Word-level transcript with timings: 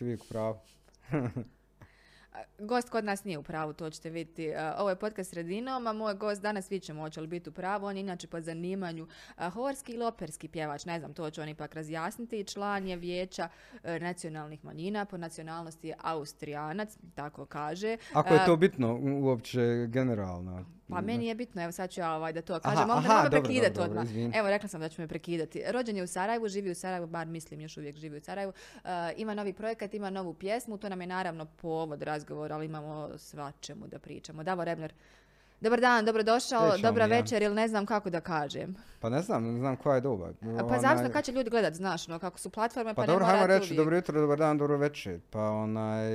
si 0.00 0.04
uvijek 0.04 0.22
u 0.24 0.28
pravu. 0.28 0.58
Gost 2.58 2.90
kod 2.90 3.04
nas 3.04 3.24
nije 3.24 3.38
u 3.38 3.42
pravu, 3.42 3.72
to 3.72 3.90
ćete 3.90 4.10
vidjeti. 4.10 4.46
E, 4.46 4.72
Ovo 4.78 4.90
je 4.90 4.96
podcast 4.96 5.30
sredinom, 5.30 5.86
a 5.86 5.92
moj 5.92 6.14
gost 6.14 6.42
danas 6.42 6.70
vi 6.70 6.80
ćemo 6.80 7.02
hoće 7.02 7.20
li 7.20 7.26
biti 7.26 7.48
u 7.48 7.52
pravu. 7.52 7.86
On 7.86 7.96
je 7.96 8.00
inače 8.00 8.26
po 8.26 8.40
zanimanju 8.40 9.06
e, 9.38 9.50
horski 9.50 9.92
ili 9.92 10.04
operski 10.04 10.48
pjevač, 10.48 10.84
ne 10.84 10.98
znam, 10.98 11.14
to 11.14 11.30
će 11.30 11.42
on 11.42 11.48
ipak 11.48 11.74
razjasniti. 11.74 12.44
Član 12.44 12.86
je 12.86 12.96
vijeća 12.96 13.48
e, 13.82 13.98
nacionalnih 14.00 14.64
manjina, 14.64 15.04
po 15.04 15.16
nacionalnosti 15.16 15.88
je 15.88 15.94
Austrijanac, 16.02 16.98
tako 17.14 17.46
kaže. 17.46 17.96
Ako 18.12 18.34
je 18.34 18.44
to 18.46 18.56
bitno 18.56 18.98
uopće 19.22 19.86
generalno. 19.88 20.64
Pa 20.90 21.00
meni 21.00 21.26
je 21.26 21.34
bitno, 21.34 21.62
evo 21.62 21.72
sad 21.72 21.90
ću 21.90 22.00
ja 22.00 22.14
ovaj, 22.14 22.32
da 22.32 22.42
to 22.42 22.60
kažem, 22.60 22.88
me 22.88 22.94
dobro, 22.94 23.30
prekidati 23.30 23.80
odmah. 23.80 24.06
Evo, 24.34 24.48
rekla 24.48 24.68
sam 24.68 24.80
da 24.80 24.88
ću 24.88 25.02
me 25.02 25.08
prekidati. 25.08 25.62
Rođen 25.68 25.96
je 25.96 26.02
u 26.02 26.06
Sarajevu, 26.06 26.48
živi 26.48 26.70
u 26.70 26.74
Sarajevu, 26.74 27.06
bar 27.06 27.26
mislim 27.26 27.60
još 27.60 27.76
uvijek 27.76 27.96
živi 27.96 28.16
u 28.16 28.20
Sarajevu. 28.20 28.52
E, 28.84 28.88
ima 29.16 29.34
novi 29.34 29.52
projekat, 29.52 29.94
ima 29.94 30.10
novu 30.10 30.34
pjesmu, 30.34 30.78
to 30.78 30.88
nam 30.88 31.00
je 31.00 31.06
naravno 31.06 31.44
povod 31.44 32.02
razgovora, 32.02 32.29
ali 32.36 32.66
imamo 32.66 33.08
svačemu 33.18 33.86
da 33.86 33.98
pričamo. 33.98 34.42
Davor 34.42 34.66
Rebner, 34.66 34.92
dobar 35.60 35.80
dan, 35.80 36.04
dobrodošao, 36.04 36.76
dobra 36.78 37.04
ja. 37.04 37.08
večer 37.08 37.42
ili 37.42 37.54
ne 37.54 37.68
znam 37.68 37.86
kako 37.86 38.10
da 38.10 38.20
kažem. 38.20 38.76
Pa 39.00 39.08
ne 39.08 39.22
znam, 39.22 39.44
ne 39.44 39.58
znam 39.58 39.76
koja 39.76 39.94
je 39.94 40.00
doba. 40.00 40.32
Pa 40.40 40.46
Onaj- 40.46 40.80
zavisno 40.80 41.10
kad 41.10 41.24
će 41.24 41.32
ljudi 41.32 41.50
gledat, 41.50 41.74
znaš, 41.74 42.08
no, 42.08 42.18
kako 42.18 42.38
su 42.38 42.50
platforme, 42.50 42.90
pa, 42.90 42.94
Pa 42.94 43.02
ne 43.02 43.06
dobro, 43.06 43.24
hajmo 43.26 43.46
reći 43.46 43.62
uvijek. 43.62 43.76
dobro 43.76 43.96
jutro, 43.96 44.20
dobar 44.20 44.38
dan, 44.38 44.58
dobro 44.58 44.76
večer. 44.76 45.20
Pa 45.30 45.40
onaj, 45.42 46.10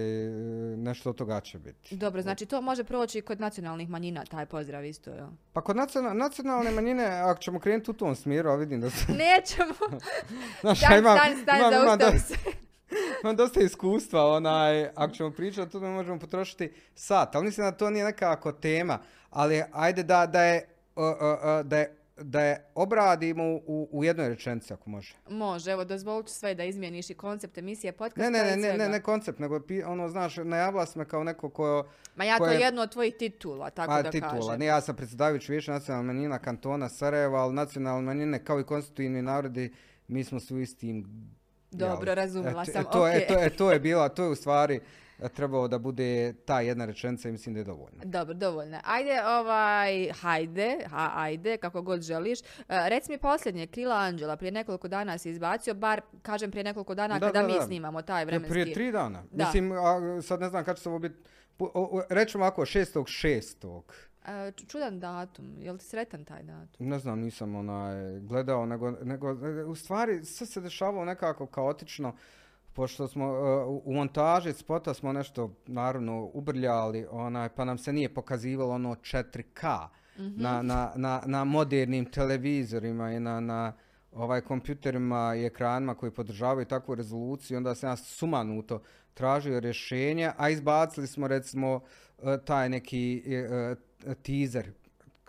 nešto 0.78 1.10
od 1.10 1.16
toga 1.16 1.42
će 1.42 1.60
biti. 1.60 1.96
Dobro, 1.96 2.22
znači 2.22 2.46
to 2.46 2.62
može 2.62 2.84
proći 2.84 3.18
i 3.18 3.22
kod 3.22 3.40
nacionalnih 3.40 3.90
manjina, 3.90 4.26
taj 4.26 4.46
pozdrav 4.46 4.86
isto, 4.86 5.10
jel? 5.10 5.28
Pa 5.54 5.62
kod 5.62 5.76
nacional- 5.76 6.14
nacionalne 6.14 6.72
manjine, 6.72 7.06
ako 7.06 7.42
ćemo 7.42 7.60
krenuti 7.60 7.92
u 7.92 7.96
tom 7.96 8.16
smjeru, 8.16 8.50
a 8.50 8.56
vidim 8.56 8.82
da 8.82 8.90
se... 8.90 9.06
Nećemo! 9.14 10.00
Znaš, 10.62 10.78
Stan, 10.80 11.00
imam- 11.00 11.18
stan, 11.18 11.38
stan, 11.38 11.60
imam- 11.60 12.00
imam 12.02 12.20
se. 12.20 12.36
Imam 13.24 13.36
dosta 13.36 13.60
iskustva, 13.62 14.32
onaj, 14.32 14.90
ako 14.96 15.14
ćemo 15.14 15.32
pričati, 15.32 15.72
tu 15.72 15.80
možemo 15.80 16.20
potrošiti 16.20 16.74
sat, 16.96 17.36
ali 17.36 17.46
mislim 17.46 17.66
da 17.68 17.72
to 17.72 17.90
nije 17.90 18.06
nekako 18.06 18.52
tema, 18.52 19.00
ali 19.30 19.64
ajde 19.72 20.04
da, 20.04 20.26
da 20.26 20.44
je, 20.44 20.68
uh, 20.96 21.04
uh, 21.04 21.10
uh, 21.12 21.66
da 21.66 21.78
je, 21.78 21.96
da 22.18 22.42
je 22.42 22.66
obradimo 22.76 23.44
u, 23.44 23.90
u 23.92 24.04
jednoj 24.04 24.30
rečenici, 24.30 24.74
ako 24.74 24.90
može. 24.90 25.16
Može, 25.30 25.72
evo 25.72 25.86
dozvolit 25.86 26.28
ću 26.28 26.34
sve 26.34 26.56
da 26.56 26.64
izmijeniš 26.64 27.10
i 27.10 27.14
koncept 27.14 27.58
emisije 27.58 27.92
podcasta 27.92 28.30
Ne, 28.30 28.44
ne, 28.44 28.58
ne, 28.58 28.78
ne, 28.78 28.90
ne, 28.90 29.02
koncept, 29.02 29.40
nego 29.40 29.60
ono, 29.86 30.10
znaš, 30.10 30.38
najavila 30.38 30.86
si 30.86 31.00
me 31.00 31.06
kao 31.06 31.24
neko 31.24 31.50
ko... 31.50 31.86
Ma 32.16 32.24
ja 32.24 32.38
to 32.38 32.48
je- 32.48 32.60
jednu 32.60 32.82
od 32.82 32.92
tvojih 32.92 33.16
titula, 33.20 33.70
tako 33.70 33.92
a, 33.92 34.02
da 34.02 34.12
titula. 34.12 34.32
kažem. 34.32 34.60
Ne, 34.60 34.66
ja 34.66 34.82
sam 34.82 34.96
predsjedavajući 34.96 35.52
više 35.52 35.72
nacionalne 35.72 36.14
manjina 36.14 36.40
kantona 36.40 36.90
Sarajeva, 36.90 37.40
ali 37.40 37.54
nacionalne 37.54 38.02
manjine 38.02 38.44
kao 38.44 38.60
i 38.60 38.64
konstitutivni 38.64 39.22
narodi, 39.22 39.74
mi 40.08 40.24
smo 40.24 40.40
svi 40.40 40.62
istim... 40.62 41.06
Dobro, 41.78 42.08
jel? 42.08 42.16
razumjela 42.16 42.62
E, 42.62 42.66
sam, 42.66 42.82
e, 42.82 42.86
to, 42.86 43.08
je- 43.08 43.16
okej. 43.16 43.28
to, 43.28 43.34
je, 43.36 43.50
to 43.50 43.72
je 43.72 43.80
bila, 43.80 44.10
to 44.10 44.24
je 44.24 44.30
u 44.30 44.36
stvari 44.36 44.80
e, 45.20 45.30
trebalo 45.30 45.68
da 45.68 45.78
bude 45.80 46.06
ta 46.36 46.62
jedna 46.62 46.86
rečenica 46.86 47.30
i 47.30 47.32
mislim 47.32 47.54
da 47.54 47.60
je 47.60 47.66
dovoljno. 47.66 48.02
Dobro, 48.04 48.34
dovoljno. 48.36 48.80
Ajde, 48.84 49.12
ovaj, 49.30 50.12
hajde, 50.12 50.78
ha, 50.88 51.12
ajde, 51.16 51.58
kako 51.58 51.82
god 51.82 52.02
želiš. 52.02 52.40
E, 52.42 52.44
reci 52.68 53.12
mi 53.12 53.18
posljednje, 53.20 53.68
Krila 53.68 53.96
Anđela, 53.96 54.36
prije 54.36 54.52
nekoliko 54.52 54.88
dana 54.88 55.18
si 55.18 55.30
izbacio, 55.30 55.74
bar, 55.74 56.02
kažem, 56.22 56.52
prije 56.52 56.64
nekoliko 56.64 56.96
dana 56.96 57.20
Da, 57.20 57.28
kada 57.28 57.42
da, 57.42 57.48
mi 57.48 57.54
da. 57.54 57.62
snimamo 57.62 58.02
taj 58.02 58.26
vremenski... 58.26 58.50
Prije 58.52 58.74
tri 58.74 58.92
dana. 58.92 59.24
Da. 59.32 59.46
Mislim, 59.46 59.72
a, 59.72 59.78
sad 60.22 60.40
ne 60.40 60.50
znam 60.50 60.64
kad 60.64 60.76
će 60.76 60.84
se 60.84 60.90
ovo 60.90 61.00
biti... 61.00 61.16
Rećemo 62.10 62.44
ovako, 62.44 62.66
šestog 62.66 63.10
šestog. 63.10 63.94
E, 63.94 63.96
č- 63.96 64.15
čudan 64.68 65.00
datum, 65.00 65.56
je 65.60 65.72
li 65.72 65.78
ti 65.80 65.86
sretan 65.86 66.26
taj 66.26 66.44
datum? 66.44 66.88
Ne 66.88 67.00
znam, 67.00 67.20
nisam 67.20 67.56
onaj 67.56 68.20
gledao, 68.20 68.66
nego, 68.66 68.92
nego 68.92 69.30
e, 69.48 69.64
u 69.64 69.76
stvari 69.76 70.26
sve 70.26 70.48
se 70.48 70.62
dešavalo 70.62 71.06
nekako 71.06 71.46
kaotično, 71.46 72.16
pošto 72.74 73.08
smo 73.08 73.26
e, 73.26 73.64
u- 73.66 73.94
montaži 73.94 74.54
spota 74.54 74.94
smo 74.94 75.14
nešto 75.14 75.56
naravno 75.68 76.30
ubrljali, 76.34 77.08
onaj, 77.12 77.50
pa 77.50 77.66
nam 77.66 77.78
se 77.78 77.94
nije 77.94 78.14
pokazivalo 78.14 78.74
ono 78.74 78.96
4K 78.96 79.88
na, 80.18 80.62
na, 80.62 80.92
na, 80.96 81.22
na 81.26 81.44
modernim 81.44 82.06
televizorima 82.06 83.12
i 83.12 83.20
na, 83.20 83.40
na 83.40 83.74
ovaj 84.12 84.42
kompjuterima 84.42 85.36
i 85.36 85.46
ekranima 85.46 85.96
koji 85.96 86.12
podržavaju 86.12 86.66
takvu 86.66 86.96
rezoluciju, 86.96 87.58
onda 87.58 87.76
sam 87.76 87.90
ja 87.90 87.96
sumanuto 87.96 88.82
tražio 89.14 89.60
rješenja, 89.60 90.34
a 90.38 90.50
izbacili 90.50 91.08
smo 91.08 91.28
recimo 91.28 91.80
e, 92.20 92.38
taj 92.46 92.70
neki 92.70 93.24
e, 93.26 93.34
e, 93.34 93.76
teaser, 94.14 94.72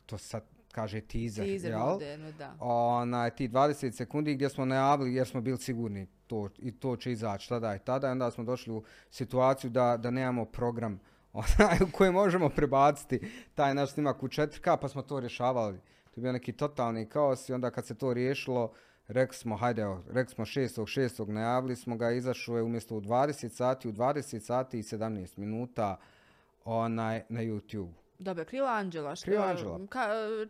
to 0.06 0.19
sad 0.19 0.44
kaže 0.72 1.00
teaser, 1.00 1.47
Teaser 1.47 1.70
jel? 1.70 1.81
moderno, 1.81 2.32
da. 2.32 2.54
onaj, 2.60 3.31
ti 3.31 3.48
20 3.48 3.91
sekundi 3.91 4.34
gdje 4.34 4.48
smo 4.48 4.64
najavili 4.64 5.14
jer 5.14 5.26
smo 5.26 5.41
bili 5.41 5.59
sigurni 5.59 6.06
to, 6.26 6.48
i 6.59 6.72
to 6.72 6.97
će 6.97 7.12
izaći 7.12 7.48
tada 7.48 7.76
i 7.76 7.78
tada. 7.78 8.09
I 8.09 8.10
onda 8.10 8.31
smo 8.31 8.44
došli 8.44 8.72
u 8.72 8.82
situaciju 9.10 9.70
da, 9.70 9.97
da 9.97 10.10
nemamo 10.10 10.44
program 10.44 11.00
onaj, 11.32 11.78
u 11.88 11.92
kojem 11.92 12.15
možemo 12.15 12.48
prebaciti 12.48 13.20
taj 13.54 13.75
naš 13.75 13.92
snimak 13.92 14.22
u 14.22 14.28
4K 14.28 14.76
pa 14.81 14.88
smo 14.88 15.03
to 15.03 15.20
rješavali. 15.20 15.78
To 16.10 16.20
je 16.20 16.22
bio 16.22 16.32
neki 16.32 16.53
totalni 16.53 17.09
kaos 17.09 17.48
i 17.48 17.53
onda 17.53 17.70
kad 17.70 17.86
se 17.86 17.94
to 17.94 18.12
riješilo 18.15 18.72
rekli 19.09 19.36
smo, 19.36 19.56
hajde, 19.56 19.86
rekli 20.09 20.34
smo 20.34 20.44
6.6. 20.44 21.28
najavili 21.28 21.76
smo 21.76 21.97
ga, 21.97 22.10
izašao 22.10 22.56
je 22.56 22.62
umjesto 22.62 22.97
u 22.97 23.00
20 23.00 23.48
sati, 23.48 23.88
u 23.88 23.92
20 23.92 24.41
sati 24.41 24.78
i 24.78 24.82
17 24.82 25.38
minuta 25.38 25.97
onaj, 26.65 27.22
na 27.28 27.41
YouTube. 27.41 28.05
Dobro, 28.19 28.44
Krila 28.44 28.71
Anđela. 28.71 29.15
što- 29.16 29.25
Krila 29.25 29.44
Anđela. 29.47 29.78
ka- 29.78 30.49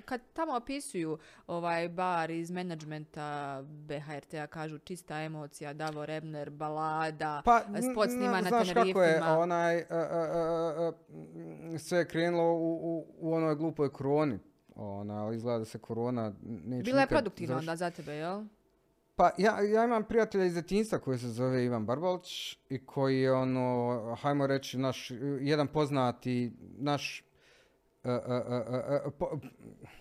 kad 0.00 0.20
tamo 0.32 0.54
opisuju 0.54 1.18
ovaj 1.46 1.88
bar 1.88 2.30
iz 2.30 2.50
menadžmenta 2.50 3.62
BHRT-a, 3.62 4.46
kažu 4.46 4.78
čista 4.78 5.16
emocija, 5.16 5.72
Davor 5.72 6.10
Ebner, 6.10 6.50
balada, 6.50 7.42
spot 7.82 8.06
n- 8.06 8.10
snima 8.10 8.30
na 8.32 8.42
znaš 8.42 8.68
kako 8.70 9.02
je, 9.02 9.22
onaj, 9.24 9.78
a, 9.80 9.84
a, 9.90 10.92
a, 11.72 11.78
sve 11.78 11.98
je 11.98 12.04
krenulo 12.06 12.52
u, 12.52 12.74
u, 12.74 13.06
u 13.20 13.34
onoj 13.34 13.54
glupoj 13.54 13.88
koroni. 13.90 14.38
Ona, 14.74 15.14
ali 15.16 15.36
izgleda 15.36 15.58
da 15.58 15.64
se 15.64 15.78
korona 15.78 16.32
neće 16.42 16.82
Bila 16.82 17.00
je 17.00 17.06
produktivna 17.06 17.56
onda 17.56 17.76
za 17.76 17.90
tebe, 17.90 18.12
jel? 18.12 18.44
Pa 19.16 19.30
ja, 19.38 19.60
ja 19.60 19.84
imam 19.84 20.04
prijatelja 20.04 20.44
iz 20.44 20.52
djetinjstva 20.52 20.98
koji 20.98 21.18
se 21.18 21.28
zove 21.28 21.64
Ivan 21.64 21.86
Barbalić 21.86 22.58
i 22.68 22.86
koji 22.86 23.20
je 23.20 23.32
ono, 23.32 24.16
hajmo 24.20 24.46
reći, 24.46 24.78
naš, 24.78 25.10
jedan 25.40 25.66
poznati, 25.66 26.52
naš, 26.78 27.24
e, 28.04 28.10
e, 28.10 28.42
e, 29.06 29.10
po- 29.18 29.38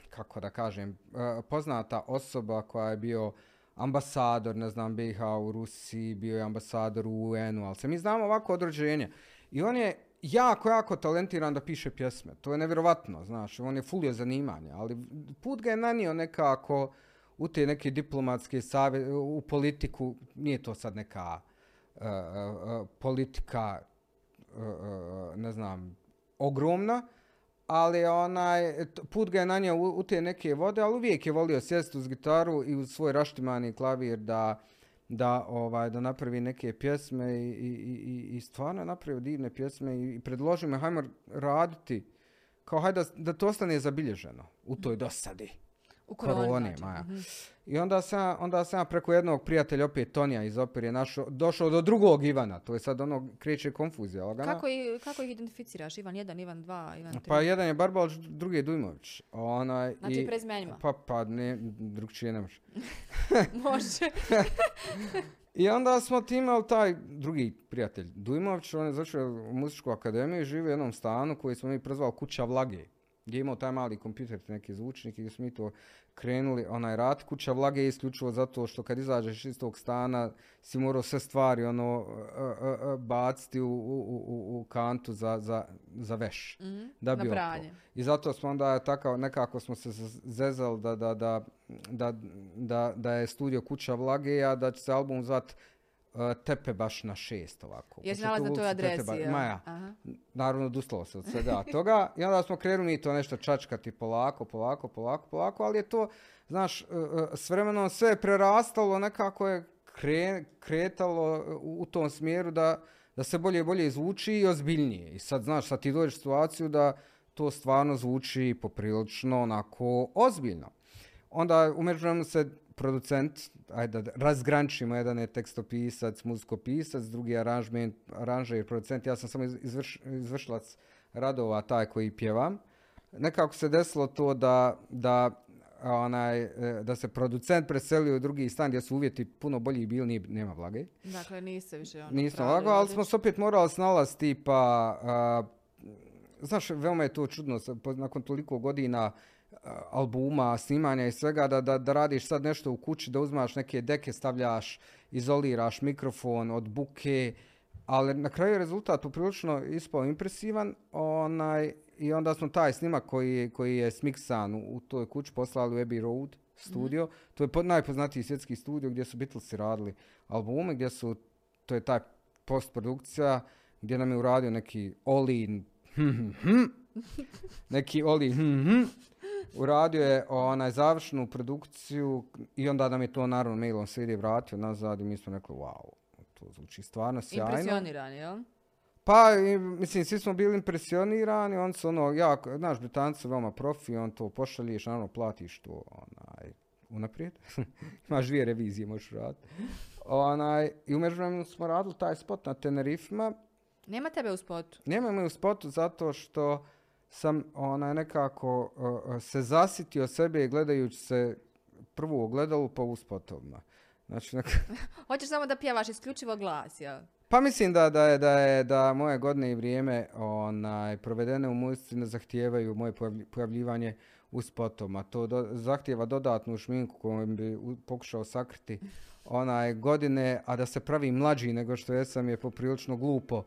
kako 0.10 0.40
da 0.40 0.50
kažem, 0.50 0.90
e, 0.90 1.42
poznata 1.50 2.04
osoba 2.08 2.62
koja 2.62 2.90
je 2.90 2.98
bio 2.98 3.34
ambasador, 3.76 4.56
ne 4.56 4.70
znam, 4.70 4.96
BiH 4.96 5.22
u 5.42 5.52
Rusiji, 5.52 6.16
bio 6.16 6.38
je 6.38 6.44
ambasador 6.44 7.08
u 7.08 7.30
UN-u, 7.30 7.66
ali 7.66 7.76
se 7.76 7.88
mi 7.88 7.98
znamo 7.98 8.26
ovako 8.26 8.54
od 8.54 8.62
rođenja. 8.62 9.10
I 9.52 9.62
on 9.62 9.78
je 9.78 9.98
jako, 10.22 10.70
jako 10.70 10.96
talentiran 10.96 11.54
da 11.54 11.62
piše 11.62 11.90
pjesme. 11.90 12.36
To 12.42 12.52
je 12.52 12.58
nevjerovatno, 12.58 13.26
znaš, 13.26 13.60
on 13.60 13.76
je 13.76 13.82
fulio 13.82 14.14
zanimanja, 14.14 14.76
ali 14.76 14.98
put 15.42 15.62
ga 15.62 15.70
je 15.70 15.78
nanio 15.78 16.14
nekako 16.14 16.94
u 17.38 17.48
te 17.48 17.66
neke 17.66 17.92
diplomatske 17.92 18.62
save, 18.62 19.14
u 19.14 19.42
politiku, 19.42 20.16
nije 20.36 20.62
to 20.64 20.76
sad 20.76 20.96
neka 20.96 21.42
e, 21.96 22.08
e, 22.08 22.12
politika, 23.00 23.80
e, 23.82 25.38
ne 25.38 25.52
znam, 25.52 25.98
ogromna, 26.40 27.08
ali 27.68 28.06
onaj, 28.06 28.76
put 29.10 29.30
ga 29.30 29.40
je 29.40 29.46
nanio 29.46 29.76
u, 29.76 30.00
u 30.00 30.04
te 30.04 30.22
neke 30.22 30.54
vode, 30.54 30.82
ali 30.82 30.96
uvijek 30.96 31.26
je 31.26 31.32
volio 31.32 31.62
sjesti 31.62 31.98
uz 31.98 32.08
gitaru 32.08 32.64
i 32.64 32.76
uz 32.76 32.92
svoj 32.92 33.12
raštimani 33.12 33.74
klavir 33.74 34.20
da, 34.20 34.62
da, 35.10 35.46
ovaj, 35.48 35.90
da 35.90 36.00
napravi 36.00 36.42
neke 36.42 36.74
pjesme 36.74 37.34
i, 37.34 37.50
i, 37.50 37.74
i, 38.06 38.38
i- 38.38 38.42
stvarno 38.42 38.86
napravio 38.86 39.20
divne 39.20 39.50
pjesme 39.54 39.96
i, 39.96 40.16
i 40.16 40.20
predložio 40.20 40.70
me, 40.70 40.78
hajmo 40.78 41.04
raditi, 41.28 42.06
kao 42.66 42.80
hajde 42.80 43.04
da, 43.04 43.10
da 43.16 43.34
to 43.34 43.48
ostane 43.48 43.80
zabilježeno 43.80 44.46
u 44.66 44.76
toj 44.76 44.96
dosadi 44.96 45.52
U 46.08 46.16
koroni, 46.16 46.48
korone, 46.48 46.78
znači. 46.78 46.84
Maja. 46.84 47.04
Mhm. 47.04 47.20
I 47.66 47.78
onda 47.78 48.02
sam, 48.02 48.38
onda 48.40 48.66
sam 48.66 48.86
preko 48.86 49.14
jednog 49.14 49.44
prijatelja, 49.44 49.86
opet 49.86 50.12
Tonija 50.12 50.44
iz 50.44 50.58
opere, 50.58 50.92
našao, 50.92 51.30
došao 51.30 51.70
do 51.70 51.82
drugog 51.82 52.26
Ivana. 52.26 52.60
To 52.60 52.74
je 52.74 52.80
sad 52.80 53.02
ono, 53.02 53.30
kreće 53.40 53.72
konfuzija. 53.72 54.26
lagana. 54.26 54.54
Kako, 54.54 54.68
i, 54.68 55.00
kako 55.04 55.24
ih 55.24 55.30
identificiraš? 55.30 55.98
Ivan 55.98 56.16
1, 56.16 56.42
Ivan 56.42 56.64
2, 56.64 57.00
Ivan 57.00 57.14
3? 57.14 57.20
Pa 57.28 57.42
jedan 57.42 57.68
je 57.68 57.74
Barbalić, 57.74 58.14
drugi 58.14 58.58
je 58.58 58.64
Dujmović. 58.64 59.22
Onaj, 59.32 59.96
Znači 60.00 60.22
i, 60.22 60.28
prezimenima. 60.28 60.78
Pa, 60.82 60.94
pa 61.08 61.24
ne, 61.24 61.58
drugčije 61.80 62.34
ne 62.34 62.42
može. 62.42 62.62
Može. 63.64 64.10
I 65.54 65.70
onda 65.70 66.00
smo 66.02 66.22
ti 66.22 66.38
imali 66.38 66.68
taj 66.68 66.96
drugi 67.08 67.58
prijatelj, 67.70 68.12
Dujmović, 68.16 68.74
on 68.74 68.86
je 68.86 69.24
u 69.26 69.54
muzičku 69.54 69.92
akademiju 69.92 70.42
i 70.42 70.46
živi 70.46 70.68
u 70.68 70.70
jednom 70.70 70.94
stanu 70.94 71.38
koji 71.38 71.56
smo 71.56 71.70
mi 71.70 71.80
prezvali 71.80 72.14
Kuća 72.18 72.44
Vlage. 72.44 72.86
Gdje 73.26 73.38
je 73.38 73.42
imao 73.42 73.56
taj 73.56 73.72
mali 73.72 73.98
kompjuter, 73.98 74.40
neki 74.48 74.74
zvučnik 74.74 75.18
i 75.18 75.22
gdje 75.22 75.32
smo 75.32 75.46
mi 75.46 75.54
to 75.54 75.72
krenuli, 76.16 76.66
onaj 76.70 76.96
rad. 76.96 77.24
Kuća 77.24 77.52
Vlage 77.52 77.82
je 77.82 77.88
isključivo 77.88 78.32
zato 78.32 78.68
što 78.68 78.84
kad 78.84 78.98
izađeš 78.98 79.46
iz 79.46 79.60
tog 79.60 79.78
stana 79.78 80.32
si 80.62 80.78
morao 80.78 81.02
sve 81.02 81.20
stvari 81.20 81.66
ono, 81.66 82.06
e, 82.38 82.42
e, 82.42 82.94
e, 82.94 82.98
baciti 82.98 83.60
u, 83.60 83.70
u, 83.70 84.24
u, 84.28 84.60
u 84.60 84.64
kantu 84.64 85.14
za, 85.14 85.40
za, 85.40 85.66
za 85.96 86.16
veš. 86.16 86.58
Mhm. 86.62 86.84
Da 87.02 87.16
bi. 87.16 87.32
I 87.96 88.04
zato 88.04 88.34
smo 88.34 88.50
onda 88.50 88.80
takav, 88.80 89.20
nekako 89.20 89.60
smo 89.60 89.76
se 89.76 89.90
zezali 90.24 90.82
da, 90.82 90.96
da, 90.96 91.14
da, 91.14 91.46
da, 91.90 92.14
da, 92.56 92.94
da 92.96 93.14
je 93.14 93.28
studio 93.28 93.62
Kuća 93.62 93.94
Vlage, 93.94 94.44
a 94.44 94.56
da 94.56 94.72
će 94.72 94.82
se 94.82 94.92
album 94.92 95.24
zvat 95.24 95.56
tepe 96.46 96.74
baš 96.74 97.04
na 97.04 97.16
šest 97.16 97.64
ovako. 97.64 98.02
Nalaz 98.22 98.38
tu 98.38 98.44
na 98.44 98.54
toj 98.54 98.70
adresi. 98.70 99.04
ba-? 99.04 99.32
Maja, 99.32 99.62
Aha. 99.66 99.94
naravno 100.34 100.66
odustalo 100.66 101.06
se 101.06 101.18
od 101.18 101.26
svega 101.26 101.64
toga 101.72 102.14
i 102.18 102.24
onda 102.24 102.44
smo 102.44 102.56
krenuli 102.56 102.92
mi 102.92 103.02
to 103.02 103.14
nešto 103.14 103.38
čačkati 103.38 103.92
polako, 103.92 104.46
polako, 104.46 104.88
polako, 104.88 105.28
polako, 105.30 105.64
ali 105.64 105.78
je 105.78 105.90
to, 105.90 106.08
znaš, 106.48 106.82
e, 106.82 106.86
e, 107.34 107.38
s 107.38 107.50
vremenom 107.50 107.90
sve 107.90 108.10
je 108.10 108.22
prerastalo, 108.22 109.00
nekako 109.00 109.48
je 109.48 109.64
kre- 110.02 110.44
kretalo 110.60 111.36
e, 111.36 111.42
u, 111.62 111.86
tom 111.86 112.10
smjeru 112.10 112.52
da, 112.52 112.82
da 113.16 113.24
se 113.24 113.38
bolje 113.38 113.60
i 113.60 113.64
bolje 113.64 113.90
zvuči 113.92 114.34
i 114.34 114.48
ozbiljnije. 114.48 115.12
I 115.12 115.20
sad, 115.20 115.44
znaš, 115.44 115.68
sad 115.68 115.82
ti 115.82 115.92
dođeš 115.92 116.14
u 116.14 116.18
situaciju 116.18 116.70
da 116.70 116.98
to 117.34 117.52
stvarno 117.52 117.96
zvuči 117.96 118.56
poprilično 118.62 119.42
onako 119.42 120.12
ozbiljno. 120.16 120.72
Onda 121.30 121.74
u 121.76 121.84
međuvremenu 121.84 122.24
se 122.24 122.50
producent, 122.76 123.40
ajde 123.70 124.02
da 124.02 124.12
razgraničimo, 124.16 124.96
jedan 124.96 125.20
je 125.20 125.28
tekstopisac, 125.28 126.24
muzikopisac, 126.24 127.04
drugi 127.04 127.32
je 127.32 127.40
aranžmen, 127.40 127.94
aranžer, 128.14 128.66
producent, 128.66 129.06
ja 129.08 129.16
sam 129.16 129.30
samo 129.30 129.44
iz- 129.44 129.58
izvrš, 129.64 130.00
izvršilac 130.06 130.78
radova, 131.14 131.62
taj 131.62 131.86
koji 131.86 132.12
pjevam. 132.12 132.58
Nekako 133.12 133.54
se 133.56 133.70
desilo 133.70 134.08
to 134.08 134.34
da, 134.34 134.80
da, 134.90 135.44
onaj, 135.84 136.42
e, 136.42 136.50
da 136.84 136.96
se 136.96 137.08
producent 137.08 137.68
preselio 137.68 138.16
u 138.16 138.20
drugi 138.20 138.50
stan 138.50 138.70
gdje 138.70 138.82
su 138.82 138.96
uvjeti 138.96 139.26
puno 139.26 139.60
bolji 139.60 139.86
bili, 139.86 140.08
nije, 140.08 140.20
nema 140.28 140.54
vlage. 140.54 140.86
Dakle, 141.04 141.42
niste 141.42 141.78
više 141.78 142.02
ono 142.04 142.12
Nismo 142.12 142.46
lagao, 142.46 142.74
ali 142.74 142.90
smo 142.90 143.04
se 143.04 143.16
opet 143.16 143.38
morali 143.38 143.70
snalaziti 143.70 144.20
tipa, 144.20 144.54
a, 145.04 145.44
znaš, 146.42 146.70
veoma 146.70 147.04
je 147.04 147.14
to 147.14 147.28
čudno, 147.28 147.60
nakon 147.96 148.22
toliko 148.22 148.60
godina 148.60 149.12
albuma, 149.92 150.58
snimanja 150.58 151.08
i 151.08 151.12
svega, 151.12 151.48
da, 151.48 151.62
da, 151.62 151.78
da 151.78 151.94
radiš 151.94 152.28
sad 152.28 152.44
nešto 152.44 152.72
u 152.72 152.78
kući, 152.78 153.12
da 153.12 153.20
uzmaš 153.20 153.56
neke 153.56 153.82
deke, 153.82 154.14
stavljaš, 154.14 154.80
izoliraš 155.12 155.82
mikrofon 155.82 156.52
od 156.52 156.70
buke, 156.70 157.34
ali 157.86 158.14
na 158.14 158.30
kraju 158.30 158.54
je 158.54 158.60
rezultat 158.60 159.02
poprilično 159.02 159.64
ispao 159.64 160.06
impresivan, 160.06 160.76
onaj, 160.92 161.74
i 161.98 162.14
onda 162.14 162.34
smo 162.34 162.48
taj 162.48 162.74
snimak 162.74 163.06
koji, 163.06 163.50
koji 163.50 163.78
je 163.78 163.92
smiksan 163.92 164.56
u, 164.56 164.76
u 164.76 164.80
toj 164.80 165.10
kući 165.10 165.34
poslali 165.34 165.76
u 165.76 165.86
Abbey 165.86 166.02
Road 166.02 166.36
studio. 166.56 167.10
To 167.34 167.44
je 167.44 167.48
po- 167.48 167.64
najpoznatiji 167.64 168.24
svjetski 168.24 168.56
studio 168.56 168.90
gdje 168.90 169.06
su 169.06 169.18
Beatlesi 169.18 169.58
radili 169.58 169.94
albume, 170.28 170.76
gdje 170.76 170.90
su, 170.90 171.16
to 171.66 171.76
je 171.76 171.82
taj 171.82 172.00
postprodukcija, 172.46 173.42
gdje 173.82 173.98
nam 173.98 174.12
je 174.12 174.18
uradio 174.18 174.52
neki 174.52 174.94
Oli, 175.06 175.64
neki 177.70 178.04
Oli, 178.04 178.34
uradio 179.54 180.04
je 180.04 180.26
onaj 180.30 180.72
završnu 180.72 181.28
produkciju 181.28 182.26
i 182.56 182.70
onda 182.70 182.90
nam 182.90 183.02
je 183.02 183.14
to 183.14 183.28
naravno 183.28 183.58
mailom 183.58 183.88
CD 183.88 184.10
vratio 184.18 184.58
nazad 184.58 185.00
i 185.00 185.04
mi 185.04 185.18
smo 185.18 185.34
rekli 185.34 185.56
wow, 185.56 185.90
to 186.34 186.46
zvuči 186.50 186.84
stvarno 186.84 187.22
sjajno. 187.22 187.52
Impresionirani, 187.52 188.16
jel? 188.16 188.40
Pa, 189.04 189.36
i, 189.36 189.58
mislim, 189.58 190.06
svi 190.06 190.20
smo 190.20 190.34
bili 190.34 190.56
impresionirani, 190.56 191.58
on 191.58 191.74
se 191.74 191.88
ono, 191.88 192.12
jako, 192.12 192.58
znaš, 192.58 192.80
Britanci 192.80 193.22
su 193.22 193.30
veoma 193.30 193.52
profi, 193.52 193.98
on 193.98 194.12
to 194.12 194.30
pošalješ, 194.30 194.86
naravno 194.86 195.08
platiš 195.08 195.60
to, 195.60 195.84
onaj, 195.92 196.52
unaprijed. 196.90 197.34
Imaš 198.10 198.28
dvije 198.28 198.46
revizije, 198.46 198.88
možeš 198.88 199.12
raditi. 199.12 199.48
Onaj, 200.06 200.72
I 200.86 200.96
u 200.96 201.00
međuvremenu 201.00 201.44
smo 201.44 201.68
radili 201.68 201.96
taj 201.98 202.16
spot 202.16 202.46
na 202.46 202.54
Tenerifima. 202.54 203.34
Nema 203.88 204.10
tebe 204.10 204.32
u 204.32 204.38
spotu. 204.38 204.80
Nema 204.86 205.12
me 205.12 205.24
u 205.24 205.30
spotu 205.30 205.70
zato 205.70 206.14
što 206.14 206.66
sam 207.10 207.44
onaj 207.54 207.94
nekako 207.94 208.72
uh, 208.76 209.22
se 209.22 209.42
zasitio 209.42 210.08
sebe 210.08 210.48
gledajući 210.48 210.98
se 210.98 211.38
prvo 211.96 212.18
u 212.18 212.24
ogledalu 212.24 212.70
pa 212.70 212.82
u 212.82 212.96
spotovima. 212.96 213.62
Znači, 214.08 214.36
nek- 214.36 214.58
Hoćeš 215.08 215.30
samo 215.30 215.46
da 215.46 215.56
pjevaš 215.56 215.90
isključivo 215.90 216.36
glas, 216.36 216.82
jel? 216.82 217.00
Pa 217.30 217.42
mislim 217.42 217.74
da, 217.74 217.90
da, 217.90 218.04
je, 218.04 218.18
da, 218.18 218.32
je, 218.32 218.64
da 218.64 218.94
moje 218.94 219.18
godine 219.18 219.52
i 219.52 219.56
vrijeme 219.56 220.08
onaj, 220.16 220.98
provedene 220.98 221.48
u 221.48 221.54
muzici 221.54 221.96
ne 221.96 222.06
zahtijevaju 222.06 222.76
moje 222.76 222.92
pojavlji- 222.94 223.26
pojavljivanje 223.26 223.96
u 224.32 224.42
spotovima. 224.42 225.04
To 225.04 225.28
do, 225.28 225.48
zahtijeva 225.52 226.06
dodatnu 226.06 226.58
šminku 226.58 226.98
kojom 227.00 227.36
bi 227.36 227.56
u- 227.56 227.76
pokušao 227.78 228.24
sakriti 228.24 228.80
onaj 229.26 229.74
godine, 229.74 230.42
a 230.46 230.56
da 230.56 230.66
se 230.66 230.80
pravi 230.80 231.12
mlađi 231.12 231.54
nego 231.54 231.76
što 231.76 231.94
jesam 231.94 232.30
je 232.30 232.38
poprilično 232.38 232.98
glupo. 232.98 233.44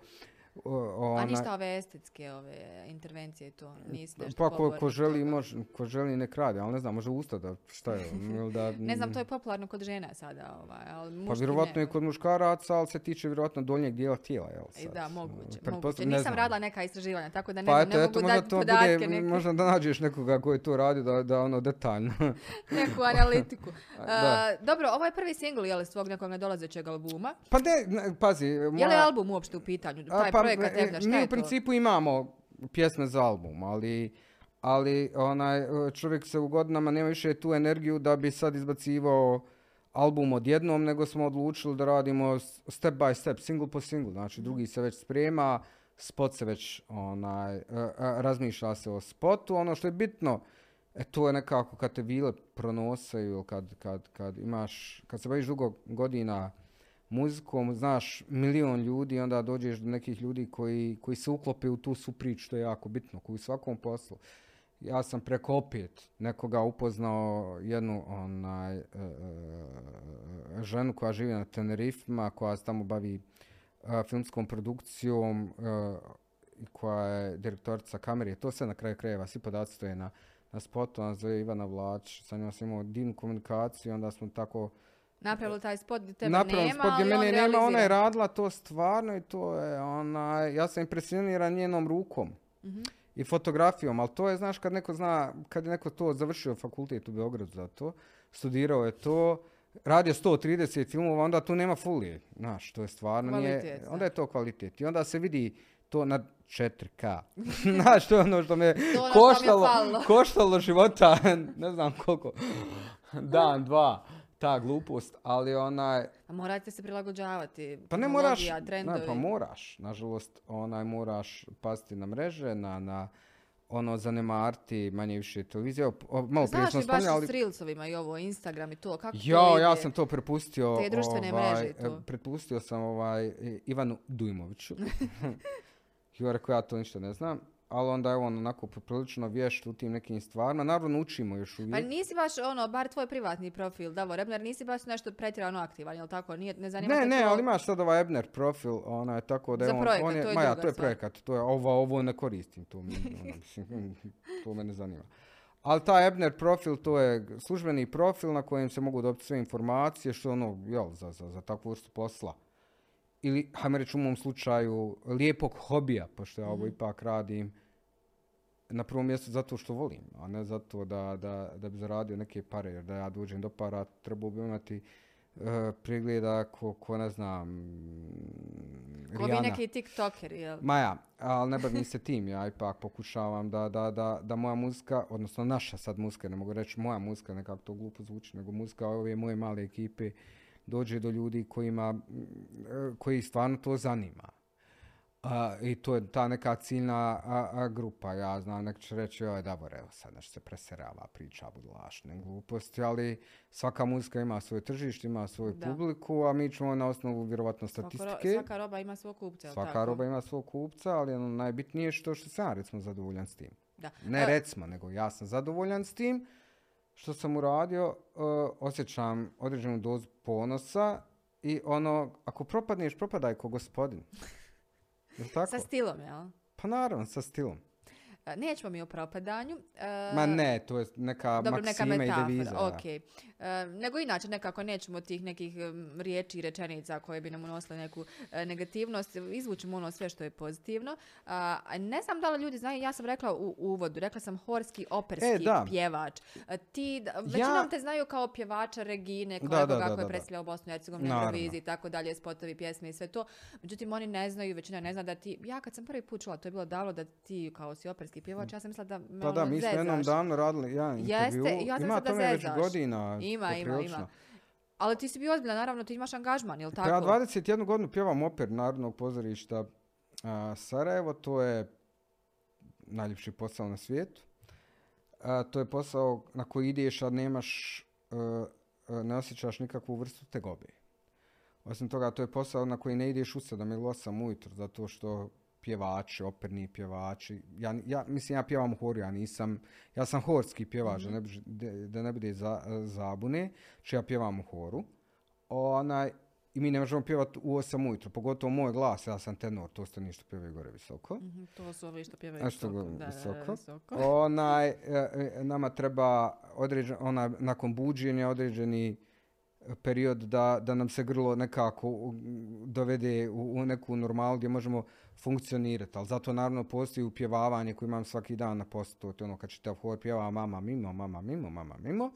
O, 0.64 0.75
A 0.75 0.96
onaj- 1.14 1.26
ništa 1.26 1.55
ove 1.55 1.78
estetske, 1.78 2.32
ove 2.32 2.56
intervencije 2.87 3.50
to, 3.50 3.75
nisi 3.87 4.20
nešto 4.20 4.37
pa 4.38 4.50
ko, 4.50 4.76
ko 4.81 4.88
želi, 4.88 5.25
može, 5.25 5.56
ko 5.66 5.87
želi 5.87 6.16
nek 6.16 6.34
radi, 6.34 6.58
ali 6.58 6.72
ne 6.72 6.78
znam, 6.78 6.94
može 6.94 7.10
usta 7.10 7.38
da, 7.38 7.55
šta 7.66 7.94
je, 7.94 8.05
da... 8.55 8.72
Ne 8.72 8.96
znam, 8.96 9.12
to 9.12 9.19
je 9.19 9.25
popularno 9.25 9.66
kod 9.66 9.82
žena 9.82 10.14
sada, 10.14 10.58
ovaj, 10.62 10.84
ali 10.88 11.26
Pa 11.26 11.32
vjerovatno 11.32 11.81
je 11.81 11.87
kod 11.87 12.02
muškaraca, 12.02 12.75
ali 12.75 12.87
se 12.87 12.99
tiče 12.99 13.28
vjerovatno 13.28 13.62
donjeg 13.62 13.94
dijela 13.94 14.16
tijela, 14.16 14.49
jel 14.49 14.64
I 14.70 14.82
sad? 14.82 14.93
Da, 14.94 15.08
moguće, 15.08 15.58
moguće. 15.64 16.02
ne 16.02 16.08
Nisam 16.08 16.22
znam. 16.22 16.34
radila 16.34 16.58
neka 16.58 16.82
istraživanja, 16.82 17.31
tako 17.31 17.52
da 17.52 17.62
ne, 17.62 17.66
Pa 17.66 17.72
znam, 17.75 17.88
eto, 17.90 17.99
ne 17.99 18.04
eto, 18.04 18.20
možda 18.20 18.34
dati 18.34 18.49
to 18.50 18.58
podatke, 18.58 18.94
bude, 18.94 19.06
neke, 19.08 19.22
možda 19.22 19.52
da 19.52 19.64
nađeš 19.64 20.00
nekoga 20.00 20.40
koji 20.40 20.58
to 20.58 20.76
radi, 20.76 21.02
da, 21.02 21.22
da 21.22 21.40
ono 21.40 21.61
detaljno. 21.61 22.12
neku 22.70 23.02
analitiku. 23.04 23.70
Da. 23.99 24.04
Uh, 24.54 24.66
dobro, 24.66 24.88
ovo 24.88 25.04
je 25.04 25.12
prvi 25.12 25.34
singl, 25.34 25.66
je 25.66 25.76
li, 25.76 25.87
s 25.87 25.90
tvog 25.90 26.08
nekog 26.08 26.31
nadolazećeg 26.31 26.88
albuma? 26.88 27.34
pa 27.50 27.58
ne, 27.58 27.72
pazi, 28.14 28.46
Je 28.46 28.61
li 28.61 28.70
moja- 28.72 29.04
album 29.04 29.31
uopšte 29.31 29.56
u 29.56 29.61
pitanju? 29.61 30.04
a, 30.11 30.22
Taj 30.22 30.32
pa, 30.32 30.38
projekat 30.56 30.78
e, 30.78 30.84
Evna, 30.84 31.00
šta 31.00 31.08
Mi 31.08 31.16
je 31.16 31.22
u 31.22 31.26
to? 31.26 31.30
principu 31.30 31.72
imamo 31.72 32.36
pjesme 32.72 33.06
za 33.06 33.22
album, 33.22 33.62
ali, 33.62 34.14
ali 34.60 35.12
onaj, 35.14 35.66
čovjek 35.92 36.26
se 36.26 36.38
u 36.38 36.48
godinama 36.48 36.90
nema 36.90 37.08
više 37.08 37.34
tu 37.34 37.54
energiju 37.54 37.98
da 37.98 38.16
bi 38.16 38.30
sad 38.30 38.54
izbacivao 38.54 39.40
album 39.92 40.32
odjednom, 40.32 40.84
nego 40.84 41.06
smo 41.06 41.26
odlučili 41.26 41.76
da 41.76 41.84
radimo 41.84 42.38
step 42.68 42.94
by 42.94 43.14
step, 43.14 43.38
single 43.40 43.70
po 43.70 43.80
single. 43.80 44.12
Znači, 44.12 44.42
drugi 44.42 44.66
se 44.66 44.82
već 44.82 45.00
sprema, 45.00 45.60
spot 45.96 46.34
se 46.34 46.44
već 46.44 46.82
onaj, 46.88 47.56
e, 47.56 47.60
e, 47.60 47.92
razmišlja 47.98 48.74
se 48.74 48.90
o 48.90 49.00
spotu. 49.00 49.56
Ono 49.56 49.74
što 49.74 49.88
je 49.88 49.92
bitno, 49.92 50.40
e, 50.94 51.04
to 51.04 51.26
je 51.26 51.32
nekako 51.32 51.76
kad 51.76 51.92
te 51.92 52.02
vile 52.02 52.32
pronosaju, 52.54 53.42
kad, 53.42 53.74
kad, 53.78 54.08
kad 54.12 54.38
imaš, 54.38 55.02
kad 55.06 55.20
se 55.20 55.28
baviš 55.28 55.46
dugo 55.46 55.72
godina 55.86 56.50
muzikom, 57.08 57.75
znaš 57.75 58.22
milion 58.28 58.81
ljudi, 58.81 59.20
onda 59.20 59.43
dođeš 59.43 59.78
do 59.78 59.90
nekih 59.90 60.22
ljudi 60.22 60.50
koji, 60.50 60.99
koji 61.02 61.16
se 61.16 61.31
uklope 61.31 61.69
u 61.69 61.76
tu 61.76 61.94
su 61.94 62.12
priču, 62.12 62.44
što 62.44 62.56
je 62.56 62.62
jako 62.62 62.88
bitno, 62.88 63.20
koji 63.20 63.34
u 63.34 63.38
svakom 63.38 63.76
poslu. 63.76 64.19
Ja 64.81 65.02
sam 65.02 65.20
preko 65.20 65.55
opet 65.55 66.08
nekoga 66.19 66.60
upoznao 66.60 67.58
jednu 67.62 68.05
onaj, 68.06 68.76
e, 68.76 68.82
e, 68.82 70.62
ženu 70.62 70.92
koja 70.92 71.12
živi 71.12 71.32
na 71.32 71.44
Tenerifima, 71.44 72.30
koja 72.30 72.56
se 72.56 72.64
tamo 72.64 72.85
bavi 72.85 73.14
e, 73.82 74.02
filmskom 74.09 74.47
produkcijom 74.47 75.44
e, 75.44 75.52
koja 76.73 77.04
je 77.04 77.38
direktorica 77.38 77.99
kamere. 77.99 78.35
To 78.35 78.50
sve 78.50 78.66
na 78.66 78.75
kraju 78.75 78.97
krajeva, 78.97 79.26
svi 79.26 79.40
podaci 79.40 79.75
stoje 79.75 79.97
na, 79.97 80.11
na 80.52 80.61
spotu, 80.61 81.02
ona 81.02 81.14
se 81.14 81.21
zove 81.21 81.40
Ivana 81.40 81.64
Vlač, 81.64 82.23
sa 82.23 82.37
njom 82.37 82.52
sam 82.52 82.68
imao 82.68 82.82
divnu 82.82 83.14
komunikaciju, 83.14 83.94
onda 83.94 84.11
smo 84.11 84.28
tako 84.28 84.71
Napravili 85.20 85.60
taj 85.60 85.76
spot 85.76 86.02
gdje 86.02 86.14
tebe 86.14 86.30
napravili 86.30 86.68
nema, 86.68 86.82
spot 86.84 86.92
gdje 86.94 87.04
ali 87.04 87.12
on 87.14 87.20
mene 87.20 87.42
nema, 87.42 87.58
ona 87.58 87.78
je 87.78 87.88
radila 87.88 88.28
to 88.28 88.50
stvarno 88.50 89.16
i 89.16 89.20
to 89.20 89.54
je 89.54 89.80
ona, 89.80 90.40
ja 90.40 90.68
sam 90.68 90.80
impresioniran 90.80 91.54
njenom 91.54 91.88
rukom 91.88 92.28
Mhm. 92.64 92.80
i 93.14 93.25
fotografijom, 93.25 94.00
ali 94.00 94.08
to 94.14 94.28
je, 94.28 94.37
znaš, 94.37 94.58
kad 94.58 94.72
neko 94.72 94.94
zna, 94.94 95.32
kad 95.48 95.64
je 95.64 95.70
neko 95.70 95.90
to 95.90 96.14
završio 96.14 96.54
fakultet 96.54 97.08
u 97.08 97.12
Beogradu 97.12 97.52
za 97.52 97.68
to, 97.68 97.92
studirao 98.32 98.84
je 98.84 98.92
to, 98.92 99.42
radio 99.84 100.14
130 100.14 100.90
filmova, 100.90 101.25
onda 101.25 101.40
tu 101.40 101.54
nema 101.54 101.76
fulije, 101.76 102.20
znaš, 102.37 102.72
to 102.72 102.82
je 102.82 102.88
stvarno 102.88 103.38
nije, 103.38 103.60
Kvalitet, 103.60 103.82
da. 103.84 103.90
onda 103.90 104.04
je 104.04 104.14
to 104.14 104.26
kvalitet 104.26 104.80
i 104.80 104.87
onda 104.87 105.04
se 105.04 105.18
vidi 105.18 105.56
to 105.88 106.04
na 106.04 106.18
4K. 106.48 107.20
znaš, 107.82 108.08
to 108.08 108.14
je 108.14 108.20
ono 108.20 108.42
što 108.42 108.56
me 108.56 108.75
koštalo, 109.12 109.68
koštalo 110.06 110.60
života, 110.60 111.18
ne 111.56 111.70
znam 111.72 111.92
koliko, 112.04 112.32
dan, 113.12 113.64
dva, 113.64 114.04
ta 114.38 114.59
glupost, 114.59 115.14
ali 115.23 115.54
onaj, 115.54 116.07
A 116.28 116.33
morate 116.33 116.71
se 116.71 116.83
prilagođavati. 116.83 117.78
pa 117.88 117.97
ne 117.97 118.09
moraš, 118.09 118.38
tehnologija, 118.38 118.61
ne, 118.61 118.66
trendovi. 118.66 119.07
pa 119.07 119.14
moraš, 119.14 119.78
nažalost, 119.78 120.38
onaj 120.47 120.85
moraš 120.85 121.45
pasti 121.61 121.97
na 121.97 122.07
mreže, 122.07 122.54
na, 122.54 122.78
na 122.78 123.09
ono 123.68 123.97
zanemariti 123.97 124.90
manje 124.90 125.16
više 125.16 125.45
televizije. 125.45 125.83
Evo, 125.83 125.92
o, 126.09 126.23
malo 126.23 126.47
Znaš 126.47 126.75
li 126.75 126.78
baš 126.78 126.85
spominjali, 126.85 127.26
s 127.26 127.30
Reelsovima 127.30 127.87
i 127.87 127.95
ovo, 127.95 128.18
Instagram 128.18 128.73
i 128.73 128.76
to, 128.76 128.97
kako 128.97 129.16
to 129.16 129.23
Jo, 129.25 129.59
ja 129.59 129.73
ide? 129.73 129.83
sam 129.83 129.92
to 129.92 130.07
prepustio. 130.07 130.76
Te 130.83 130.90
društvene 130.90 131.33
ovaj, 131.33 131.54
mreže 131.54 131.73
to. 131.73 131.87
e, 131.87 132.00
Prepustio 132.07 132.61
sam 132.61 132.80
ovaj, 132.83 133.33
Ivanu 133.66 133.99
Dujmoviću. 134.09 134.75
I 136.18 136.33
rekao, 136.33 136.54
ja 136.54 136.62
to 136.62 136.76
ništa 136.76 136.99
ne 136.99 137.12
znam. 137.12 137.40
Ali 137.68 137.88
onda 137.88 138.10
je 138.10 138.16
on 138.16 138.38
onako 138.38 138.66
poprilično 138.66 139.28
vješt 139.28 139.66
u 139.66 139.72
tim 139.72 139.92
nekim 139.92 140.20
stvarima. 140.20 140.64
Naravno, 140.64 141.00
učimo 141.00 141.37
još 141.37 141.58
uvijek. 141.58 141.75
Pa 141.75 141.80
nisi 141.80 142.14
baš 142.14 142.38
ono, 142.50 142.68
bar 142.68 142.88
tvoj 142.88 143.06
privatni 143.06 143.50
profil, 143.50 143.92
Davor 143.92 144.20
Ebner, 144.20 144.40
nisi 144.40 144.64
baš 144.64 144.87
nešto 144.87 145.12
pretjerano 145.12 145.58
aktivan, 145.58 145.96
jel 145.96 146.08
tako? 146.08 146.37
Nije, 146.37 146.54
ne 146.54 146.70
zanima 146.70 146.94
Ne, 146.94 147.00
te 147.00 147.06
ne, 147.06 147.22
to? 147.22 147.28
ali 147.28 147.40
imaš 147.40 147.64
sad 147.64 147.80
ovaj 147.80 148.00
Ebner 148.00 148.30
profil, 148.30 148.78
onaj, 148.84 149.20
tako 149.20 149.56
da 149.56 149.64
je 149.64 149.68
Za 149.68 149.75
on, 149.75 149.82
projekat, 149.82 150.08
on 150.08 150.16
je, 150.16 150.22
to 150.22 150.28
je 150.28 150.34
ma 150.34 150.42
ja, 150.42 150.54
to 150.54 150.66
je 150.66 150.72
projekat, 150.72 151.18
to 151.18 151.34
je, 151.34 151.40
ovo, 151.40 151.72
ovo 151.72 152.02
ne 152.02 152.16
koristim, 152.16 152.64
to, 152.64 152.82
mi, 152.82 152.94
ono, 153.22 153.34
mislim, 153.37 153.96
to 154.44 154.54
me 154.54 154.64
ne 154.64 154.75
zanima. 154.75 155.04
Ali 155.62 155.84
taj 155.84 156.06
Ebner 156.06 156.37
profil, 156.37 156.76
to 156.76 156.98
je 156.98 157.26
službeni 157.38 157.90
profil 157.90 158.32
na 158.32 158.42
kojem 158.42 158.70
se 158.70 158.80
mogu 158.80 159.02
dobiti 159.02 159.25
sve 159.25 159.38
informacije, 159.38 160.12
što 160.12 160.28
je 160.28 160.32
ono, 160.32 160.58
jel, 160.66 160.90
za, 160.94 161.12
za, 161.12 161.30
za 161.30 161.40
takvu 161.40 161.70
vrstu 161.70 161.90
posla. 161.90 162.34
Ili, 163.22 163.50
hajmo 163.54 163.78
reći 163.78 163.96
u 163.96 164.00
mom 164.00 164.16
slučaju, 164.16 164.96
lijepog 165.06 165.54
hobija, 165.58 166.06
pošto 166.08 166.40
ja 166.40 166.48
ovo 166.48 166.56
Mhm. 166.56 166.66
ipak 166.68 167.02
radim 167.02 167.52
na 168.70 168.84
prvom 168.84 169.06
mjestu 169.06 169.30
zato 169.30 169.56
što 169.56 169.75
volim, 169.75 170.00
a 170.14 170.28
ne 170.28 170.44
zato 170.44 170.84
da, 170.84 171.16
da, 171.16 171.52
da 171.56 171.68
bi 171.68 171.78
zaradio 171.78 172.16
neke 172.16 172.42
pare, 172.42 172.70
jer 172.70 172.84
da 172.84 172.94
ja 172.94 173.10
dođem 173.10 173.40
do 173.40 173.48
para, 173.48 173.84
trebao 173.84 174.30
bi 174.30 174.40
imati 174.40 174.82
e, 175.37 175.40
pregleda 175.75 176.44
ko, 176.44 176.72
ko 176.72 176.98
ne 176.98 177.10
znam, 177.10 177.48
Ko 179.08 179.18
bi 179.18 179.26
Rihanna. 179.26 179.40
neki 179.40 179.66
tiktoker, 179.68 180.32
jel? 180.32 180.58
Maja, 180.62 180.96
ali 181.18 181.50
ne 181.50 181.58
bavim 181.58 181.84
se 181.84 181.98
tim, 181.98 182.28
ja 182.28 182.46
ipak 182.46 182.76
pokušavam 182.78 183.50
da, 183.50 183.68
da, 183.68 183.90
da, 183.90 184.20
da 184.22 184.37
moja 184.37 184.54
muzika, 184.54 185.04
odnosno 185.10 185.44
naša 185.44 185.76
sad 185.76 185.98
muzika, 185.98 186.28
ne 186.28 186.37
mogu 186.37 186.52
reći 186.52 186.80
moja 186.80 186.98
muzika, 186.98 187.34
nekako 187.34 187.58
to 187.58 187.75
glupo 187.75 188.02
zvuči, 188.02 188.37
nego 188.37 188.52
muzika 188.52 188.88
ove 188.88 189.16
moje 189.16 189.37
male 189.37 189.62
ekipe 189.62 190.10
dođe 190.68 191.00
do 191.00 191.10
ljudi 191.10 191.44
kojima, 191.44 191.94
koji 192.98 193.22
stvarno 193.22 193.56
to 193.56 193.76
zanima. 193.76 194.28
A, 195.22 195.56
I 195.62 195.75
to 195.75 195.94
je 195.94 196.06
ta 196.06 196.28
neka 196.28 196.54
ciljna 196.54 196.94
a, 197.25 197.50
a, 197.54 197.68
grupa. 197.68 198.12
Ja 198.12 198.40
znam, 198.40 198.64
neko 198.64 198.80
će 198.80 198.96
reći, 198.96 199.25
joj, 199.25 199.42
dobro, 199.42 199.78
evo 199.78 199.88
sad 199.90 200.14
nešto 200.14 200.32
se 200.32 200.40
preserava, 200.40 201.06
priča 201.12 201.50
budalašne 201.50 202.16
gluposti, 202.16 202.82
ali 202.82 203.20
svaka 203.50 203.84
muzika 203.84 204.20
ima 204.20 204.40
svoje 204.40 204.60
tržište, 204.60 205.06
ima 205.06 205.26
svoju 205.26 205.52
Da. 205.52 205.66
publiku, 205.66 206.22
a 206.22 206.32
mi 206.32 206.50
ćemo 206.50 206.75
na 206.75 206.87
osnovu 206.87 207.22
vjerovatno 207.22 207.68
Svako 207.68 207.88
ro- 207.88 207.96
statistike. 207.96 208.32
svaka 208.32 208.56
roba 208.56 208.78
ima 208.80 208.96
svog 208.96 209.16
kupca, 209.16 209.52
Svaka 209.52 209.72
tako? 209.72 209.84
roba 209.87 210.04
ima 210.04 210.20
svog 210.20 210.46
kupca, 210.46 210.90
ali 210.90 211.14
ono 211.14 211.28
najbitnije 211.28 211.84
je 211.84 211.92
što, 211.92 212.14
što 212.14 212.28
sam 212.28 212.52
recimo 212.52 212.82
zadovoljan 212.82 213.26
s 213.26 213.34
tim. 213.34 213.50
Da. 213.76 213.90
Ne 214.04 214.26
recimo, 214.26 214.66
nego 214.66 214.90
ja 214.90 215.10
sam 215.10 215.26
zadovoljan 215.26 215.84
s 215.84 215.94
tim 215.94 216.26
što 216.99 217.14
sam 217.14 217.37
uradio, 217.37 217.88
uh, 217.88 218.25
osjećam 218.61 219.35
određenu 219.38 219.78
dozu 219.78 220.09
ponosa 220.23 221.02
i 221.43 221.61
ono, 221.64 222.11
ako 222.25 222.45
propadneš, 222.45 222.99
propadaj 222.99 223.35
ko 223.35 223.49
gospodin. 223.49 224.05
Jel 225.19 225.28
tako? 225.35 225.50
Sa 225.50 225.59
stilom, 225.59 226.00
jel? 226.00 226.26
Pa 226.57 226.69
naravno, 226.69 227.07
sa 227.07 227.23
stilom. 227.23 227.59
E, 228.32 228.37
Nećemo 228.37 228.70
mi 228.70 228.82
o 228.82 228.87
propadanju. 228.87 229.58
e, 229.76 230.12
Ma 230.14 230.26
ne, 230.26 230.58
to 230.58 230.78
je 230.78 230.87
neka 230.97 231.42
Dobro, 231.42 231.61
neka 231.61 231.85
maksima 231.87 231.94
i 231.94 231.99
metafora, 231.99 232.26
deviza. 232.28 232.50
da. 232.50 232.66
ok. 232.66 232.85
E, 232.85 233.02
nego 233.66 233.99
inače 233.99 234.28
nekako 234.28 234.62
nećemo 234.62 235.00
tih 235.00 235.23
nekih 235.23 235.54
riječi 235.99 236.38
i 236.38 236.42
rečenica 236.42 237.00
koje 237.00 237.20
bi 237.20 237.30
nam 237.30 237.44
unosile 237.44 237.78
neku 237.78 238.04
negativnost, 238.32 239.16
izvučemo 239.16 239.76
ono 239.76 239.90
sve 239.90 240.08
što 240.08 240.25
je 240.25 240.30
pozitivno. 240.30 240.97
Ne 241.78 242.02
znam 242.02 242.20
da 242.20 242.30
li 242.30 242.42
ljudi 242.42 242.58
znaju, 242.58 242.82
ja 242.82 242.92
sam 242.92 243.06
rekla 243.06 243.32
u 243.35 243.54
uvodu, 243.58 244.00
rekla 244.00 244.20
sam 244.20 244.38
horski 244.38 244.87
operski 244.90 245.44
da. 245.44 245.64
pjevač. 245.70 246.20
Ti, 246.73 247.04
većinom 247.25 247.70
te 247.70 247.78
znaju 247.80 248.06
kao 248.06 248.28
pjevača 248.32 248.82
Regine, 248.82 249.38
Da, 249.42 249.66
da, 249.66 249.78
kako 249.78 250.00
je 250.00 250.08
predstavljala 250.08 250.42
Bosnu 250.44 250.70
i 250.70 250.73
Hercegovinu 250.73 251.08
na 251.14 251.32
i 251.37 251.61
tako 251.61 251.88
dalje, 251.88 252.14
spotovi, 252.14 252.54
pjesme 252.54 252.88
i 252.88 252.92
sve 252.92 253.06
to. 253.06 253.25
Međutim, 253.62 253.92
oni 253.92 254.06
ne 254.06 254.30
znaju, 254.30 254.54
većina 254.54 254.80
ne 254.80 254.92
zna 254.92 255.02
da 255.02 255.14
ti, 255.14 255.38
ja 255.44 255.61
kad 255.61 255.75
sam 255.75 255.87
prvi 255.87 256.02
put 256.02 256.23
čula, 256.23 256.37
to 256.37 256.49
je 256.49 256.52
bilo 256.52 256.64
davno 256.64 256.92
da 256.92 257.04
ti 257.04 257.52
kao 257.56 257.75
si 257.75 257.88
operski 257.88 258.17
pjevač, 258.20 258.52
ja 258.52 258.60
sam 258.60 258.68
mislila 258.70 258.84
da 258.84 258.98
me 258.98 259.20
Pa 259.20 259.32
da, 259.32 259.42
ono 259.42 259.50
mi 259.50 259.60
smo 259.60 259.70
jednom 259.70 260.02
davno 260.02 260.37
radili 260.37 260.72
jedan 260.72 260.98
Jeste, 260.98 261.38
intervju. 261.38 261.66
ja 261.66 261.78
sam 261.78 261.87
ima 261.87 262.00
mislila 262.00 262.18
da 262.18 262.32
već 262.32 262.46
godina. 262.56 263.18
Ima, 263.20 263.56
ima, 263.56 263.80
ima. 263.80 264.08
Ali 264.78 264.96
ti 264.96 265.08
si 265.08 265.18
bio 265.18 265.32
ozbiljan, 265.32 265.56
naravno, 265.56 265.84
ti 265.84 265.94
imaš 265.94 266.14
angažman, 266.14 266.60
jel 266.60 266.70
Pa 266.70 266.76
tako? 266.76 266.88
ja 266.88 267.00
21 267.00 267.64
godinu 267.64 267.90
pjevam 267.90 268.22
oper 268.22 268.50
Narodnog 268.50 268.96
pozorišta 268.96 269.64
a, 270.22 270.54
Sarajevo, 270.56 271.12
to 271.12 271.42
je 271.42 271.72
najljepši 272.87 273.32
posao 273.32 273.68
na 273.68 273.76
svijetu. 273.76 274.22
A, 275.20 275.42
to 275.42 275.58
je 275.58 275.64
posao 275.64 276.25
na 276.34 276.44
koji 276.44 276.68
ideš, 276.68 277.02
a 277.02 277.10
nemaš, 277.10 277.80
e, 278.88 279.02
ne 279.02 279.16
osjećaš 279.16 279.58
nikakvu 279.58 279.96
vrstu 279.96 280.26
tegobe. 280.26 280.66
Osim 281.64 281.88
toga, 281.88 282.10
to 282.10 282.22
je 282.22 282.30
posao 282.30 282.64
na 282.64 282.76
koji 282.76 282.96
ne 282.96 283.10
ideš 283.10 283.37
u 283.37 283.40
7 283.40 283.72
ili 283.72 283.82
8 283.82 284.26
ujutro, 284.26 284.54
zato 284.54 284.88
što 284.88 285.28
pjevači, 285.60 286.22
operni 286.22 286.68
pjevači, 286.68 287.42
ja, 287.58 287.74
ja, 287.86 288.04
mislim 288.08 288.36
ja 288.38 288.42
pjevam 288.42 288.72
u 288.72 288.76
horu, 288.76 289.00
ja 289.00 289.10
nisam, 289.10 289.60
ja 289.94 290.06
sam 290.06 290.20
horski 290.20 290.66
pjevač, 290.66 291.02
da 291.02 291.10
ne, 291.10 291.20
da- 291.86 292.02
ne 292.02 292.12
bude 292.12 292.32
za, 292.34 292.62
zabune, 292.84 293.50
či 293.82 293.96
ja 293.96 294.02
pjevam 294.02 294.40
u 294.40 294.42
horu. 294.42 294.84
Onaj, 295.48 296.10
I 296.54 296.60
mi 296.60 296.70
ne 296.70 296.80
možemo 296.80 297.02
pjevati 297.02 297.38
u 297.42 297.56
8 297.56 297.88
ujutro, 297.88 298.10
pogotovo 298.10 298.50
moj 298.50 298.72
glas, 298.72 299.06
ja 299.06 299.18
sam 299.18 299.36
tenor, 299.36 299.70
to 299.70 299.86
ste 299.86 300.00
ništa 300.00 300.24
pjevaju 300.30 300.52
gore 300.54 300.70
visoko. 300.70 301.14
Mhm, 301.14 301.44
to 301.44 301.72
su 301.72 301.86
ovi 301.86 302.04
što 302.04 302.16
pjevaju 302.16 302.50
što 302.50 302.68
visoko. 302.68 302.90
da, 302.98 303.06
visoko? 303.06 303.52
visoko. 303.52 303.94
Onaj, 303.94 304.68
e, 304.68 304.74
e, 304.86 305.44
nama 305.44 305.70
treba 305.70 306.32
određen, 306.54 306.96
ona, 307.00 307.30
nakon 307.38 307.74
buđenja 307.74 308.28
određeni 308.28 308.96
period 309.82 310.18
da, 310.18 310.60
da 310.62 310.75
nam 310.75 310.88
se 310.88 311.04
grlo 311.04 311.34
nekako 311.37 312.14
dovede 312.66 313.28
u, 313.28 313.52
u 313.56 313.66
neku 313.66 313.96
normalu 313.96 314.37
gdje 314.37 314.48
možemo 314.48 314.84
funkcionirati. 315.22 315.98
Ali 315.98 316.06
zato 316.06 316.32
naravno 316.32 316.64
postoji 316.64 317.04
upjevavanje 317.04 317.75
koje 317.75 317.87
imam 317.87 318.04
svaki 318.04 318.37
dan 318.37 318.58
na 318.58 318.64
poslu. 318.64 319.12
To 319.12 319.25
ono 319.25 319.37
kad 319.37 319.50
čitav 319.50 319.75
hor 319.75 319.98
pjeva 320.00 320.30
mama 320.30 320.60
mimo, 320.60 320.92
mama 320.92 321.20
mimo, 321.20 321.50
mama 321.50 321.76
mimo. 321.78 322.12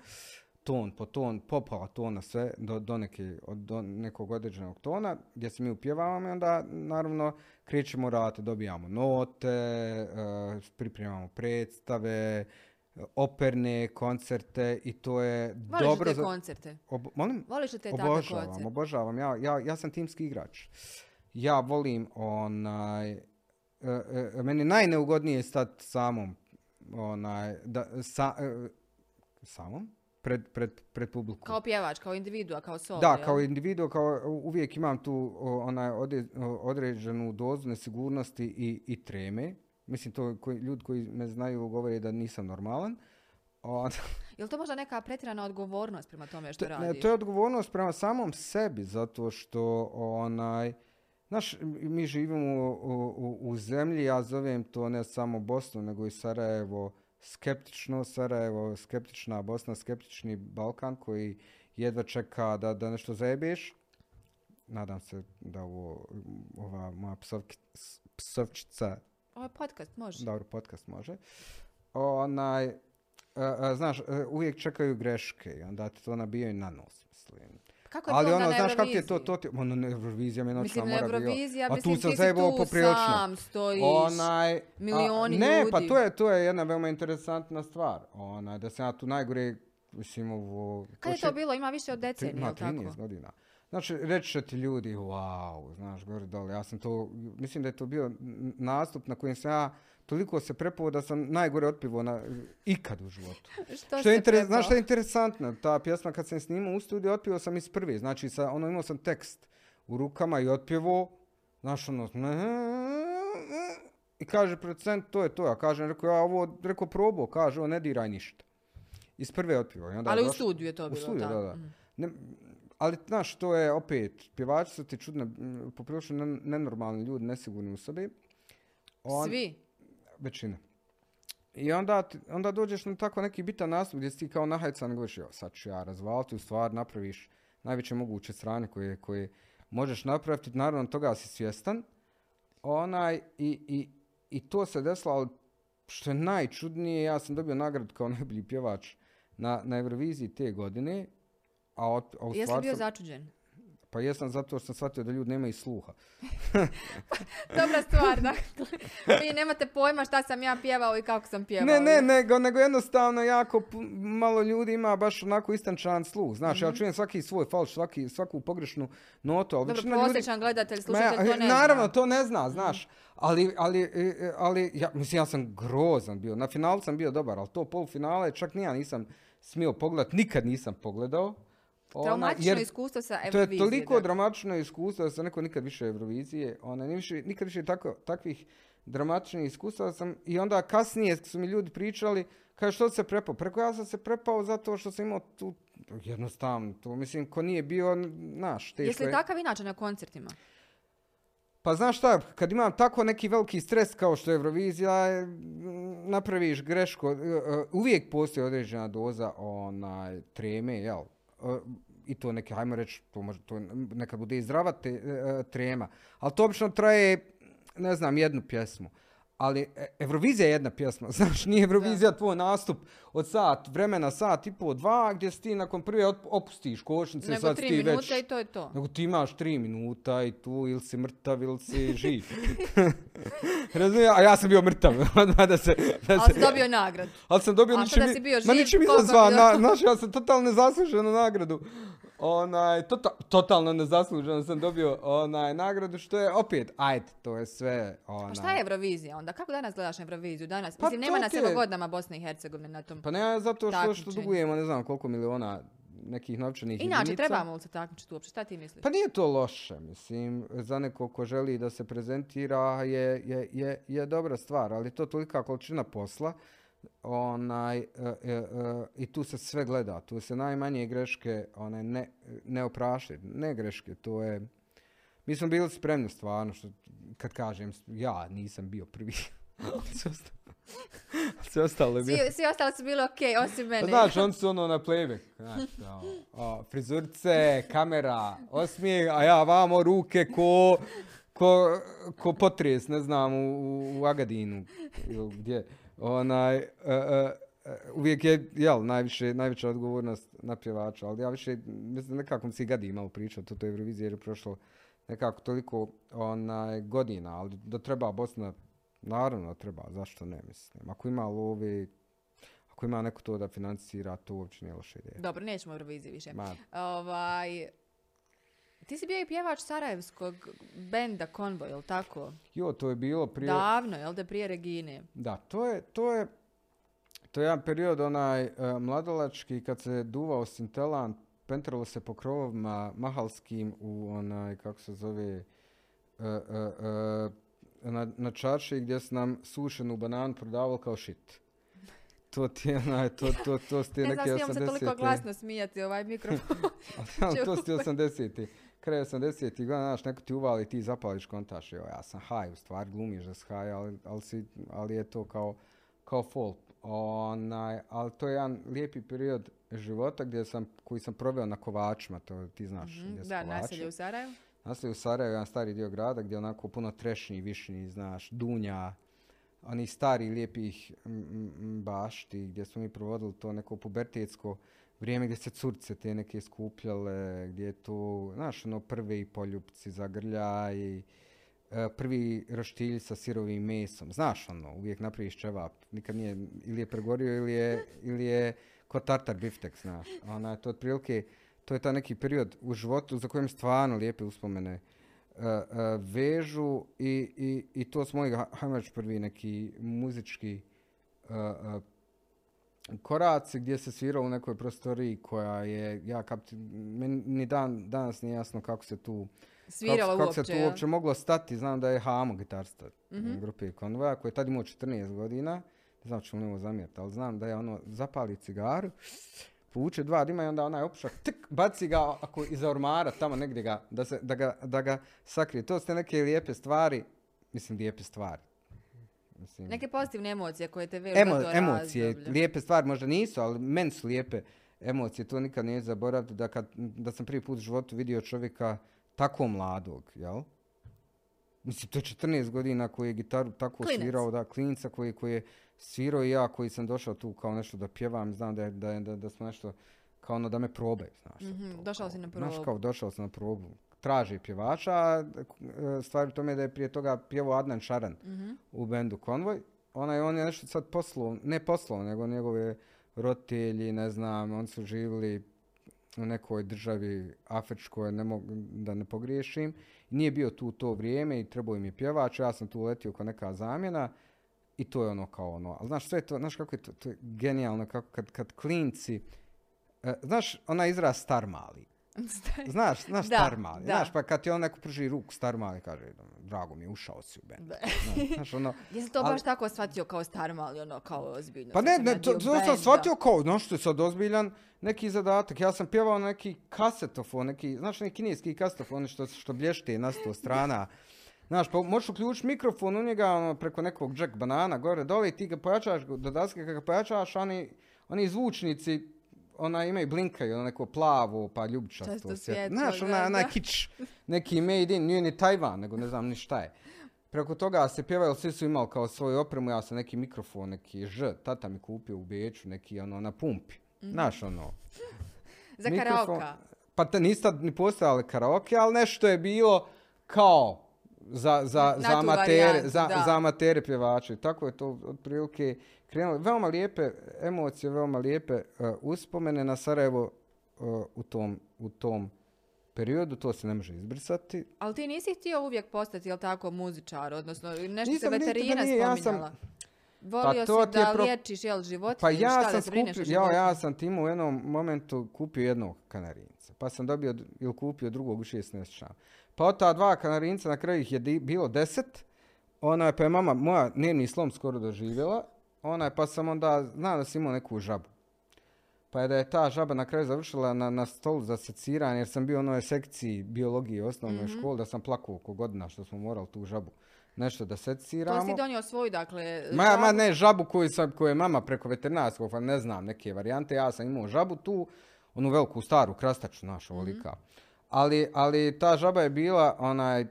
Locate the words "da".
27.64-28.02, 33.00-33.14, 42.00-42.12, 62.56-62.74, 62.74-62.90, 65.40-65.62, 88.58-88.70, 97.62-97.68, 100.90-101.02, 121.34-121.42, 121.42-121.54, 155.04-155.12, 185.04-185.10, 235.48-235.56, 236.08-236.14, 238.06-238.14, 261.58-261.70, 307.64-307.78, 313.38-313.48, 324.14-324.24, 325.14-325.36, 353.24-353.34, 363.28-363.44, 411.80-411.90, 417.38-417.46, 423.90-424.04, 424.22-424.34, 424.62-424.82, 436.34-436.48, 436.74-437.12, 444.30-444.44, 447.76-447.88, 448.54-448.62, 448.70-449.00, 449.00-449.16, 449.16-449.30, 450.48-450.58, 456.54-456.62, 468.72-468.94, 483.26-483.36, 483.84-483.92, 550.90-551.10, 553.04-553.14, 567.18-567.24, 569.28-569.36, 574.78-574.84, 577.64-577.76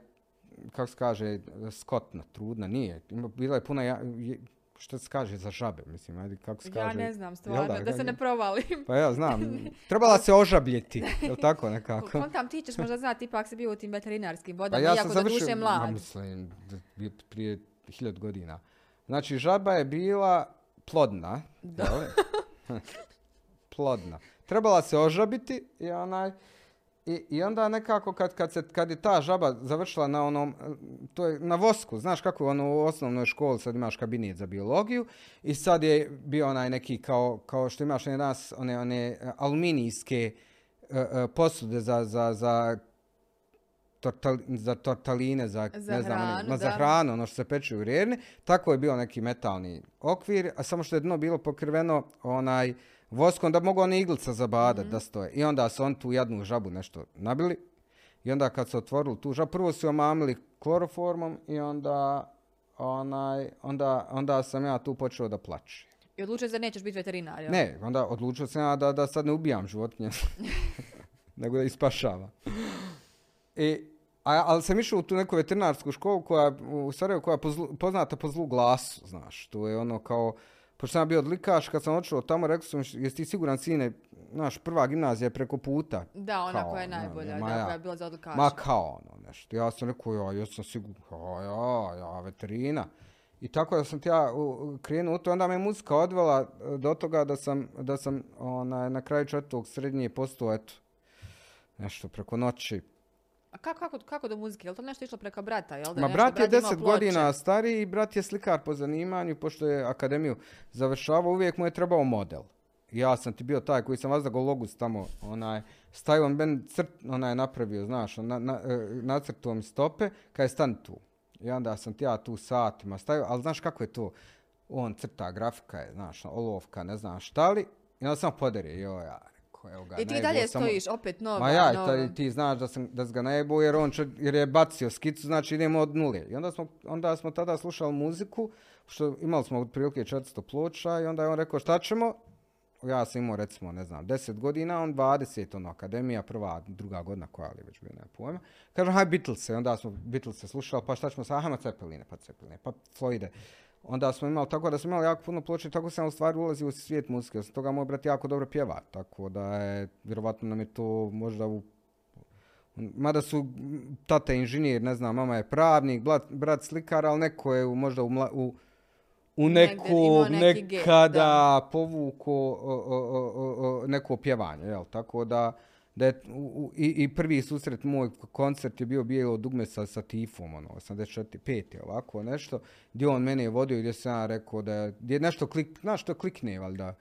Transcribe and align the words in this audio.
kako 0.70 0.86
se 0.86 0.96
kaže, 0.96 1.38
skotna, 1.72 2.22
trudna, 2.32 2.66
nije. 2.66 3.00
Bila 3.10 3.54
je 3.54 3.64
puna, 3.64 3.82
ja, 3.82 4.00
je- 4.06 4.40
što 4.78 4.98
se 4.98 5.08
kaže 5.08 5.36
za 5.36 5.50
žabe, 5.50 5.82
mislim, 5.86 6.18
ajde, 6.18 6.36
kako 6.36 6.62
se 6.62 6.68
Ja 6.68 6.74
kaže. 6.74 6.98
ne 6.98 7.12
znam, 7.12 7.36
stvarno, 7.36 7.68
da, 7.68 7.80
da, 7.80 7.92
se 7.92 8.04
ne 8.04 8.16
provalim. 8.16 8.84
Pa 8.86 8.96
ja 8.96 9.12
znam, 9.12 9.40
trebala 9.88 10.18
se 10.18 10.32
ožabljeti, 10.34 11.04
jel 11.20 11.36
tako 11.36 11.70
nekako? 11.70 12.08
Kontam, 12.12 12.48
ti 12.48 12.62
ćeš 12.62 12.78
možda 12.78 12.98
znati, 12.98 13.24
ipak 13.24 13.48
si 13.48 13.56
bio 13.56 13.72
u 13.72 13.76
tim 13.76 13.92
veterinarskim 13.92 14.56
Pa 14.56 14.62
vodama, 14.62 14.82
ja 14.82 14.94
iako 14.94 15.02
sam 15.02 15.12
za 15.12 15.22
duše 15.22 15.54
mlad. 15.54 15.92
mislim, 15.92 16.50
d- 16.70 16.80
bi- 16.96 17.12
prije 17.28 17.58
hiljad 17.88 18.18
godina. 18.18 18.60
Znači, 19.06 19.38
žaba 19.38 19.74
je 19.74 19.84
bila 19.84 20.54
plodna. 20.84 21.42
Da. 21.62 22.06
plodna. 23.68 24.18
Trebala 24.46 24.82
se 24.82 24.98
ožabiti 24.98 25.68
i 25.78 25.90
onaj... 25.90 26.30
I, 27.06 27.24
I 27.30 27.42
onda 27.42 27.68
nekako 27.68 28.12
kad, 28.12 28.34
kad, 28.34 28.52
se, 28.52 28.62
kad 28.72 28.90
je 28.90 29.02
ta 29.02 29.20
žaba 29.20 29.54
završila 29.62 30.06
na 30.06 30.24
onom, 30.24 30.54
to 31.14 31.26
je 31.26 31.40
na 31.40 31.56
vosku, 31.56 31.98
znaš 31.98 32.20
kako 32.20 32.46
ono 32.46 32.74
u 32.74 32.80
osnovnoj 32.80 33.26
školi 33.26 33.58
sad 33.58 33.74
imaš 33.74 33.96
kabinet 33.96 34.36
za 34.36 34.46
biologiju 34.46 35.06
i 35.42 35.54
sad 35.54 35.82
je 35.82 36.10
bio 36.24 36.48
onaj 36.48 36.70
neki 36.70 37.02
kao, 37.02 37.38
kao 37.46 37.68
što 37.68 37.84
imaš 37.84 38.06
one 38.06 38.16
danas 38.16 38.52
one, 38.56 38.78
one 38.78 39.18
aluminijske 39.36 40.34
eh, 40.90 40.96
eh, 41.12 41.28
posude 41.34 41.80
za, 41.80 42.04
za, 42.04 42.34
za 42.34 42.78
tortal, 44.00 44.38
za 44.48 44.74
tortaline, 44.74 45.48
za, 45.48 45.70
Za 45.74 45.92
ne 45.92 46.02
znam, 46.02 46.20
one- 46.20 46.32
hranu, 46.32 46.48
ma 46.48 46.56
za 46.56 46.70
hranu, 46.70 47.12
ono 47.12 47.26
što 47.26 47.34
se 47.34 47.44
peče 47.44 47.76
u 47.76 47.84
rjerni. 47.84 48.18
Tako 48.44 48.72
je 48.72 48.78
bio 48.78 48.96
neki 48.96 49.20
metalni 49.20 49.82
okvir, 50.00 50.50
a 50.56 50.62
samo 50.62 50.82
što 50.82 50.96
je 50.96 51.00
dno 51.00 51.16
bilo 51.16 51.38
pokriveno 51.38 52.02
onaj 52.22 52.74
voskom 53.12 53.52
da 53.52 53.60
mogu 53.60 53.80
one 53.80 54.00
iglica 54.00 54.32
zabadat 54.32 54.84
Mhm. 54.84 54.92
da 54.92 55.00
stoje. 55.00 55.30
I 55.30 55.44
onda 55.44 55.68
su 55.68 55.84
on 55.84 55.94
tu 55.94 56.12
jadnu 56.12 56.44
žabu 56.44 56.70
nešto 56.70 57.04
nabili. 57.14 57.56
I 58.24 58.32
onda 58.32 58.50
kad 58.50 58.68
su 58.68 58.78
otvorili 58.78 59.16
tu 59.16 59.32
žabu, 59.32 59.50
prvo 59.50 59.72
su 59.72 59.88
omamili 59.88 60.36
kloroformom 60.58 61.38
i 61.48 61.60
onda, 61.60 62.30
onaj, 62.78 63.50
onda, 63.62 64.08
onda 64.10 64.42
sam 64.42 64.64
ja 64.64 64.78
tu 64.78 64.94
počeo 64.94 65.28
da 65.28 65.38
plačem. 65.38 65.88
I 66.16 66.22
odlučio 66.22 66.48
da 66.48 66.58
nećeš 66.58 66.82
biti 66.82 66.96
veterinar, 66.96 67.42
jel? 67.42 67.52
Ne, 67.52 67.78
onda 67.82 68.06
odlučio 68.06 68.46
sam 68.46 68.62
ja 68.62 68.76
da, 68.76 68.92
da 68.92 69.06
sad 69.06 69.26
ne 69.26 69.32
ubijam 69.32 69.66
životinje, 69.66 70.10
nego 71.36 71.56
da 71.56 71.62
ih 71.62 71.72
spašavam. 71.72 72.30
I, 73.56 73.86
a, 74.24 74.42
ali 74.46 74.62
sam 74.62 74.80
išao 74.80 74.98
u 74.98 75.02
tu 75.02 75.14
neku 75.16 75.36
veterinarsku 75.36 75.92
školu 75.92 76.22
koja, 76.22 76.52
u 76.62 76.92
Sarajevu 76.92 77.22
koja 77.22 77.32
je 77.34 77.38
po 77.38 77.50
zlu- 77.50 77.76
poznata 77.76 78.16
po 78.16 78.28
zlu 78.28 78.46
glasu, 78.46 79.06
znaš. 79.06 79.46
To 79.46 79.68
je 79.68 79.78
ono 79.78 79.98
kao, 79.98 80.32
pošto 80.82 80.92
sam 80.92 81.08
bio 81.08 81.18
odlikaš, 81.18 81.68
kad 81.68 81.82
sam 81.82 81.94
otišao 81.94 82.20
tamo, 82.20 82.46
rekao 82.46 82.62
sam, 82.62 82.80
jesi 82.92 83.16
ti 83.16 83.24
siguran 83.24 83.58
sine, 83.58 83.92
znaš, 84.32 84.58
prva 84.58 84.86
gimnazija 84.86 85.26
je 85.26 85.30
preko 85.30 85.56
puta. 85.56 86.04
Da, 86.14 86.42
ona 86.42 86.62
Kao, 86.62 86.70
koja 86.70 86.82
je 86.82 86.88
ne, 86.88 86.96
najbolja, 86.96 87.38
ma 87.38 87.48
da, 87.48 87.54
ja. 87.54 87.64
koja 87.64 87.72
je 87.72 87.78
bila 87.78 87.96
za 87.96 88.06
odlikaša. 88.06 88.36
Ma 88.36 88.50
kao 88.50 89.00
ono 89.02 89.26
nešto. 89.26 89.56
Ja 89.56 89.70
sam 89.70 89.88
rekao, 89.88 90.14
ja, 90.14 90.32
ja 90.32 90.46
sam 90.46 90.64
siguran, 90.64 90.94
ja, 91.44 91.96
ja, 91.98 92.20
veterina. 92.20 92.84
I 93.40 93.48
tako 93.48 93.76
da 93.76 93.84
sam 93.84 94.00
ti 94.00 94.08
ja 94.08 94.28
krenuo 94.82 95.14
u 95.14 95.18
to, 95.18 95.32
onda 95.32 95.46
me 95.48 95.58
muzika 95.58 95.96
odvela 95.96 96.40
e, 96.40 96.78
do 96.78 96.94
toga 96.94 97.24
da 97.24 97.36
sam, 97.36 97.68
da 97.78 97.96
sam 97.96 98.22
onaj, 98.38 98.90
na 98.90 99.00
kraju 99.00 99.24
četvrtog 99.24 99.66
srednje 99.66 100.08
postao, 100.08 100.54
eto, 100.54 100.72
nešto 101.78 102.08
preko 102.08 102.36
noći. 102.36 102.80
A 103.52 103.58
kako, 103.58 103.80
kako, 103.80 103.98
kako 103.98 104.28
do 104.28 104.36
muzike? 104.36 104.68
Je 104.68 104.74
to 104.74 104.82
nešto 104.82 105.04
išlo 105.04 105.18
preko 105.18 105.42
brata? 105.42 105.76
Jel 105.76 105.94
da 105.94 106.00
Ma 106.00 106.06
nešto, 106.06 106.16
brat 106.16 106.38
je 106.38 106.58
imao 106.58 106.60
10 106.60 106.78
ploče? 106.78 106.92
godina 106.92 107.32
stariji 107.32 107.82
i 107.82 107.86
brat 107.86 108.16
je 108.16 108.22
slikar 108.22 108.60
po 108.64 108.74
zanimanju, 108.74 109.36
pošto 109.36 109.66
je 109.66 109.84
akademiju 109.84 110.36
završavao, 110.72 111.32
uvijek 111.32 111.56
mu 111.56 111.64
je 111.64 111.70
trebao 111.70 112.04
model. 112.04 112.42
Ja 112.92 113.16
sam 113.16 113.32
ti 113.32 113.44
bio 113.44 113.60
taj 113.60 113.82
koji 113.82 113.98
sam 113.98 114.10
vas 114.10 114.24
logus 114.24 114.76
tamo, 114.76 115.06
onaj, 115.20 115.62
stavio 115.92 116.26
on 116.26 116.36
ben 116.36 116.66
crt, 116.68 116.88
onaj 117.08 117.34
napravio, 117.34 117.86
znaš, 117.86 118.16
na, 118.16 118.38
na, 118.38 118.60
e, 118.64 118.88
nacrtao 119.02 119.54
mi 119.54 119.62
stope, 119.62 120.10
kad 120.32 120.44
je 120.44 120.48
stan 120.48 120.74
tu. 120.74 120.96
I 121.40 121.50
onda 121.50 121.76
sam 121.76 121.94
ti 121.94 122.04
ja 122.04 122.16
tu 122.16 122.36
satima 122.36 122.98
stavio, 122.98 123.24
ali 123.28 123.42
znaš 123.42 123.60
kako 123.60 123.82
je 123.82 123.92
to? 123.92 124.12
On 124.68 124.94
crta 124.94 125.30
grafika 125.30 125.78
je, 125.78 125.92
znaš, 125.92 126.24
olovka, 126.24 126.82
ne 126.82 126.96
znam 126.96 127.20
šta 127.20 127.50
li, 127.50 127.66
i 128.00 128.04
onda 128.04 128.16
sam 128.16 128.32
podere, 128.38 128.78
jo, 128.78 128.98
ja, 128.98 129.20
evo 129.68 129.84
ga, 129.84 129.96
I 129.96 130.06
ti 130.06 130.20
dalje 130.22 130.48
samo- 130.48 130.64
stojiš 130.64 130.86
opet 130.88 131.20
nova, 131.20 131.38
Ma 131.38 131.50
ja, 131.50 131.72
nova. 131.72 132.08
ti 132.08 132.30
znaš 132.30 132.58
da, 132.58 132.68
sam, 132.68 132.88
da 132.92 133.04
ga 133.04 133.22
najebo 133.22 133.62
jer, 133.62 133.76
on 133.76 133.90
će, 133.90 134.06
jer 134.18 134.34
je 134.34 134.46
bacio 134.46 134.90
skicu, 134.90 135.22
znači 135.22 135.54
idemo 135.54 135.80
od 135.80 135.96
nule. 135.96 136.26
I 136.28 136.36
onda 136.36 136.52
smo, 136.52 136.66
onda 136.84 137.16
smo 137.16 137.30
tada 137.30 137.56
slušali 137.56 137.92
muziku, 137.92 138.50
što 138.86 139.16
imali 139.20 139.44
smo 139.44 139.60
otprilike 139.60 140.00
400 140.00 140.40
ploča 140.42 141.00
i 141.00 141.06
onda 141.06 141.22
je 141.22 141.28
on 141.28 141.38
rekao 141.38 141.58
šta 141.58 141.78
ćemo? 141.78 142.14
ja 142.82 143.04
sam 143.04 143.22
imao 143.22 143.36
recimo, 143.36 143.72
ne 143.72 143.84
znam, 143.84 144.06
10 144.06 144.38
godina, 144.38 144.82
on 144.82 144.94
20, 144.94 145.56
ono, 145.56 145.70
akademija, 145.70 146.22
prva, 146.22 146.62
druga 146.66 147.02
godina 147.02 147.26
koja 147.26 147.48
li 147.48 147.62
već 147.66 147.80
bio, 147.80 147.90
nema 147.94 148.06
pojma. 148.16 148.40
Kažem, 148.72 148.94
haj 148.94 149.06
Beatlese, 149.06 149.56
onda 149.56 149.76
smo 149.76 149.90
Beatlese 149.90 150.48
slušali, 150.48 150.82
pa 150.86 150.96
šta 150.96 151.10
ćemo 151.10 151.24
sa, 151.24 151.40
hajmo 151.40 151.56
Cepeline, 151.56 152.04
pa 152.10 152.16
Cepeline, 152.16 152.58
pa 152.62 152.72
Floyde. 152.98 153.28
Onda 153.82 154.12
smo 154.12 154.28
imali, 154.28 154.48
tako 154.48 154.70
da 154.70 154.78
smo 154.78 154.90
imali 154.90 155.04
jako 155.04 155.22
puno 155.22 155.40
ploče, 155.40 155.70
tako 155.70 155.90
sam 155.90 156.06
u 156.06 156.10
stvari 156.10 156.38
ulazio 156.38 156.68
u 156.68 156.72
svijet 156.72 157.08
muzike, 157.08 157.38
osim 157.38 157.54
toga 157.54 157.72
moj 157.72 157.84
brat 157.84 158.06
jako 158.06 158.28
dobro 158.28 158.46
pjeva, 158.46 158.80
tako 158.90 159.28
da 159.28 159.56
je, 159.56 159.88
vjerovatno 160.04 160.48
nam 160.48 160.60
je 160.60 160.74
to 160.74 161.10
možda 161.12 161.46
u 161.46 161.62
Mada 162.76 163.20
su 163.20 163.46
tata 164.06 164.32
inženjer, 164.32 164.82
ne 164.82 164.94
znam, 164.94 165.14
mama 165.14 165.36
je 165.36 165.48
pravnik, 165.48 166.02
brat, 166.02 166.22
brat 166.30 166.62
slikar, 166.62 167.06
ali 167.06 167.20
neko 167.20 167.54
je 167.54 167.66
u, 167.66 167.74
možda 167.74 168.02
u, 168.02 168.08
mla, 168.08 168.30
u, 168.32 168.54
u 169.36 169.48
neko, 169.48 170.26
nekada 170.30 171.08
da. 171.08 171.68
povuko 171.72 172.32
o, 172.32 172.56
o, 172.64 172.98
o, 172.98 173.32
o, 173.34 173.80
o, 173.82 173.86
neko 173.86 174.16
pjevanje, 174.16 174.66
jel? 174.66 174.84
Tako 174.90 175.24
da, 175.24 175.52
da 175.94 176.06
je, 176.06 176.22
u, 176.34 176.72
i, 176.76 176.86
i 176.86 177.14
prvi 177.14 177.42
susret 177.42 177.84
moj 177.84 178.10
koncert 178.32 178.80
je 178.80 178.86
bio 178.86 179.04
bijelo 179.04 179.36
dugme 179.36 179.66
sa, 179.66 179.86
sa 179.86 180.02
Tifom, 180.02 180.54
ono, 180.54 180.68
84, 180.68 181.24
5 181.46 181.82
ovako 181.82 182.22
nešto, 182.22 182.60
gdje 182.92 183.08
on 183.08 183.22
mene 183.22 183.42
je 183.42 183.50
vodio 183.50 183.78
gdje 183.78 183.92
sam 183.92 184.12
ja 184.12 184.26
rekao 184.26 184.62
da 184.62 184.74
je, 184.74 184.94
gdje 185.00 185.14
je 185.14 185.20
nešto 185.20 185.46
klik, 185.46 185.78
znaš 185.80 186.02
što 186.02 186.14
klikne, 186.14 186.58
valjda, 186.58 186.94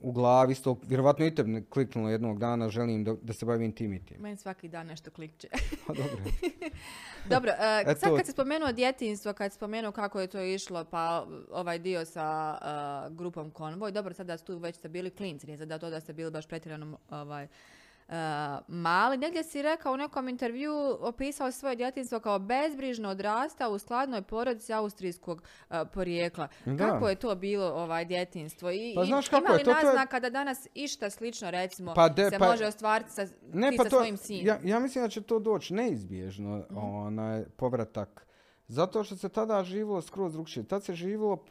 u 0.00 0.12
glavi, 0.12 0.52
isto, 0.52 0.76
vjerovatno 0.86 1.26
i 1.26 1.34
tebi 1.34 1.64
kliknulo 1.70 2.10
jednog 2.10 2.38
dana, 2.38 2.68
želim 2.68 3.04
da, 3.04 3.14
da 3.22 3.32
se 3.32 3.46
bavim 3.46 3.72
tim 3.72 3.92
i 3.92 4.04
tim. 4.04 4.16
Meni 4.20 4.36
svaki 4.36 4.68
dan 4.68 4.86
nešto 4.86 5.10
klikće. 5.10 5.48
Pa 5.86 5.92
dobro. 5.92 6.24
Dobro, 7.30 7.50
E, 7.50 7.94
sad 7.94 8.16
kad 8.16 8.26
si 8.26 8.32
spomenuo 8.32 8.72
djetinstvo, 8.72 9.32
kad 9.32 9.52
si 9.52 9.56
spomenuo 9.56 9.92
kako 9.92 10.20
je 10.20 10.26
to 10.26 10.42
išlo, 10.42 10.84
pa 10.84 11.26
ovaj 11.50 11.78
dio 11.78 12.04
sa 12.04 12.58
e, 13.10 13.14
grupom 13.14 13.50
Konvoj, 13.50 13.92
dobro, 13.92 14.14
sad 14.14 14.26
da 14.26 14.38
su 14.38 14.44
tu 14.44 14.58
već 14.58 14.76
ste 14.76 14.88
bili 14.88 15.10
klinci, 15.10 15.46
nije 15.46 15.66
da 15.66 15.78
to 15.78 15.90
da 15.90 16.00
ste 16.00 16.12
bili 16.12 16.30
baš 16.30 16.46
pretjerano 16.46 16.98
ovaj, 17.10 17.48
e, 18.10 18.14
mali. 18.68 19.16
Negdje 19.18 19.44
si 19.44 19.62
rekao 19.62 19.92
u 19.92 19.98
nekom 19.98 20.28
intervju, 20.28 20.72
opisao 21.00 21.50
svoje 21.50 21.76
djetinstvo 21.76 22.20
kao 22.20 22.38
bezbrižno 22.38 23.08
odrastao 23.08 23.70
u 23.70 23.78
skladnoj 23.78 24.22
porodici 24.22 24.72
austrijskog 24.72 25.42
e, 25.70 25.84
porijekla. 25.86 26.48
Da. 26.66 26.76
Kako 26.78 27.08
je 27.08 27.14
to 27.16 27.34
bilo 27.36 27.66
ovaj 27.66 28.04
djetinstvo? 28.04 28.70
I, 28.70 28.92
Pa 28.96 29.02
i 29.02 29.06
znaš 29.06 29.28
kako 29.28 29.40
ima 29.40 29.50
je, 29.50 29.54
li 29.54 29.64
to- 29.64 29.72
to 29.72 29.78
je- 29.78 29.84
naznaka 29.84 30.20
da 30.20 30.30
danas 30.30 30.68
išta 30.74 31.10
slično, 31.10 31.50
recimo, 31.50 31.94
Pa 31.94 32.08
de- 32.08 32.30
se 32.30 32.38
pa- 32.38 32.46
može 32.46 32.66
ostvariti 32.66 33.10
sa, 33.10 33.26
Ne, 33.44 33.70
ti 33.70 33.76
pa 33.76 33.84
sa 33.84 33.90
to, 33.90 33.96
svojim 33.96 34.16
sinom? 34.16 34.46
ja, 34.46 34.58
ja 34.64 34.78
mislim 34.78 35.04
da 35.04 35.08
će 35.08 35.20
to 35.22 35.38
doći 35.38 35.74
neizbježno, 35.74 36.56
Mhm. 36.60 36.78
onaj 36.78 37.44
povratak. 37.46 38.26
Zato 38.70 39.04
što 39.04 39.16
se 39.16 39.28
tada 39.28 39.64
živilo 39.64 40.02
skroz 40.02 40.32
drugčije. 40.32 40.64
Tad 40.64 40.84
se 40.84 40.94
živilo 40.94 41.44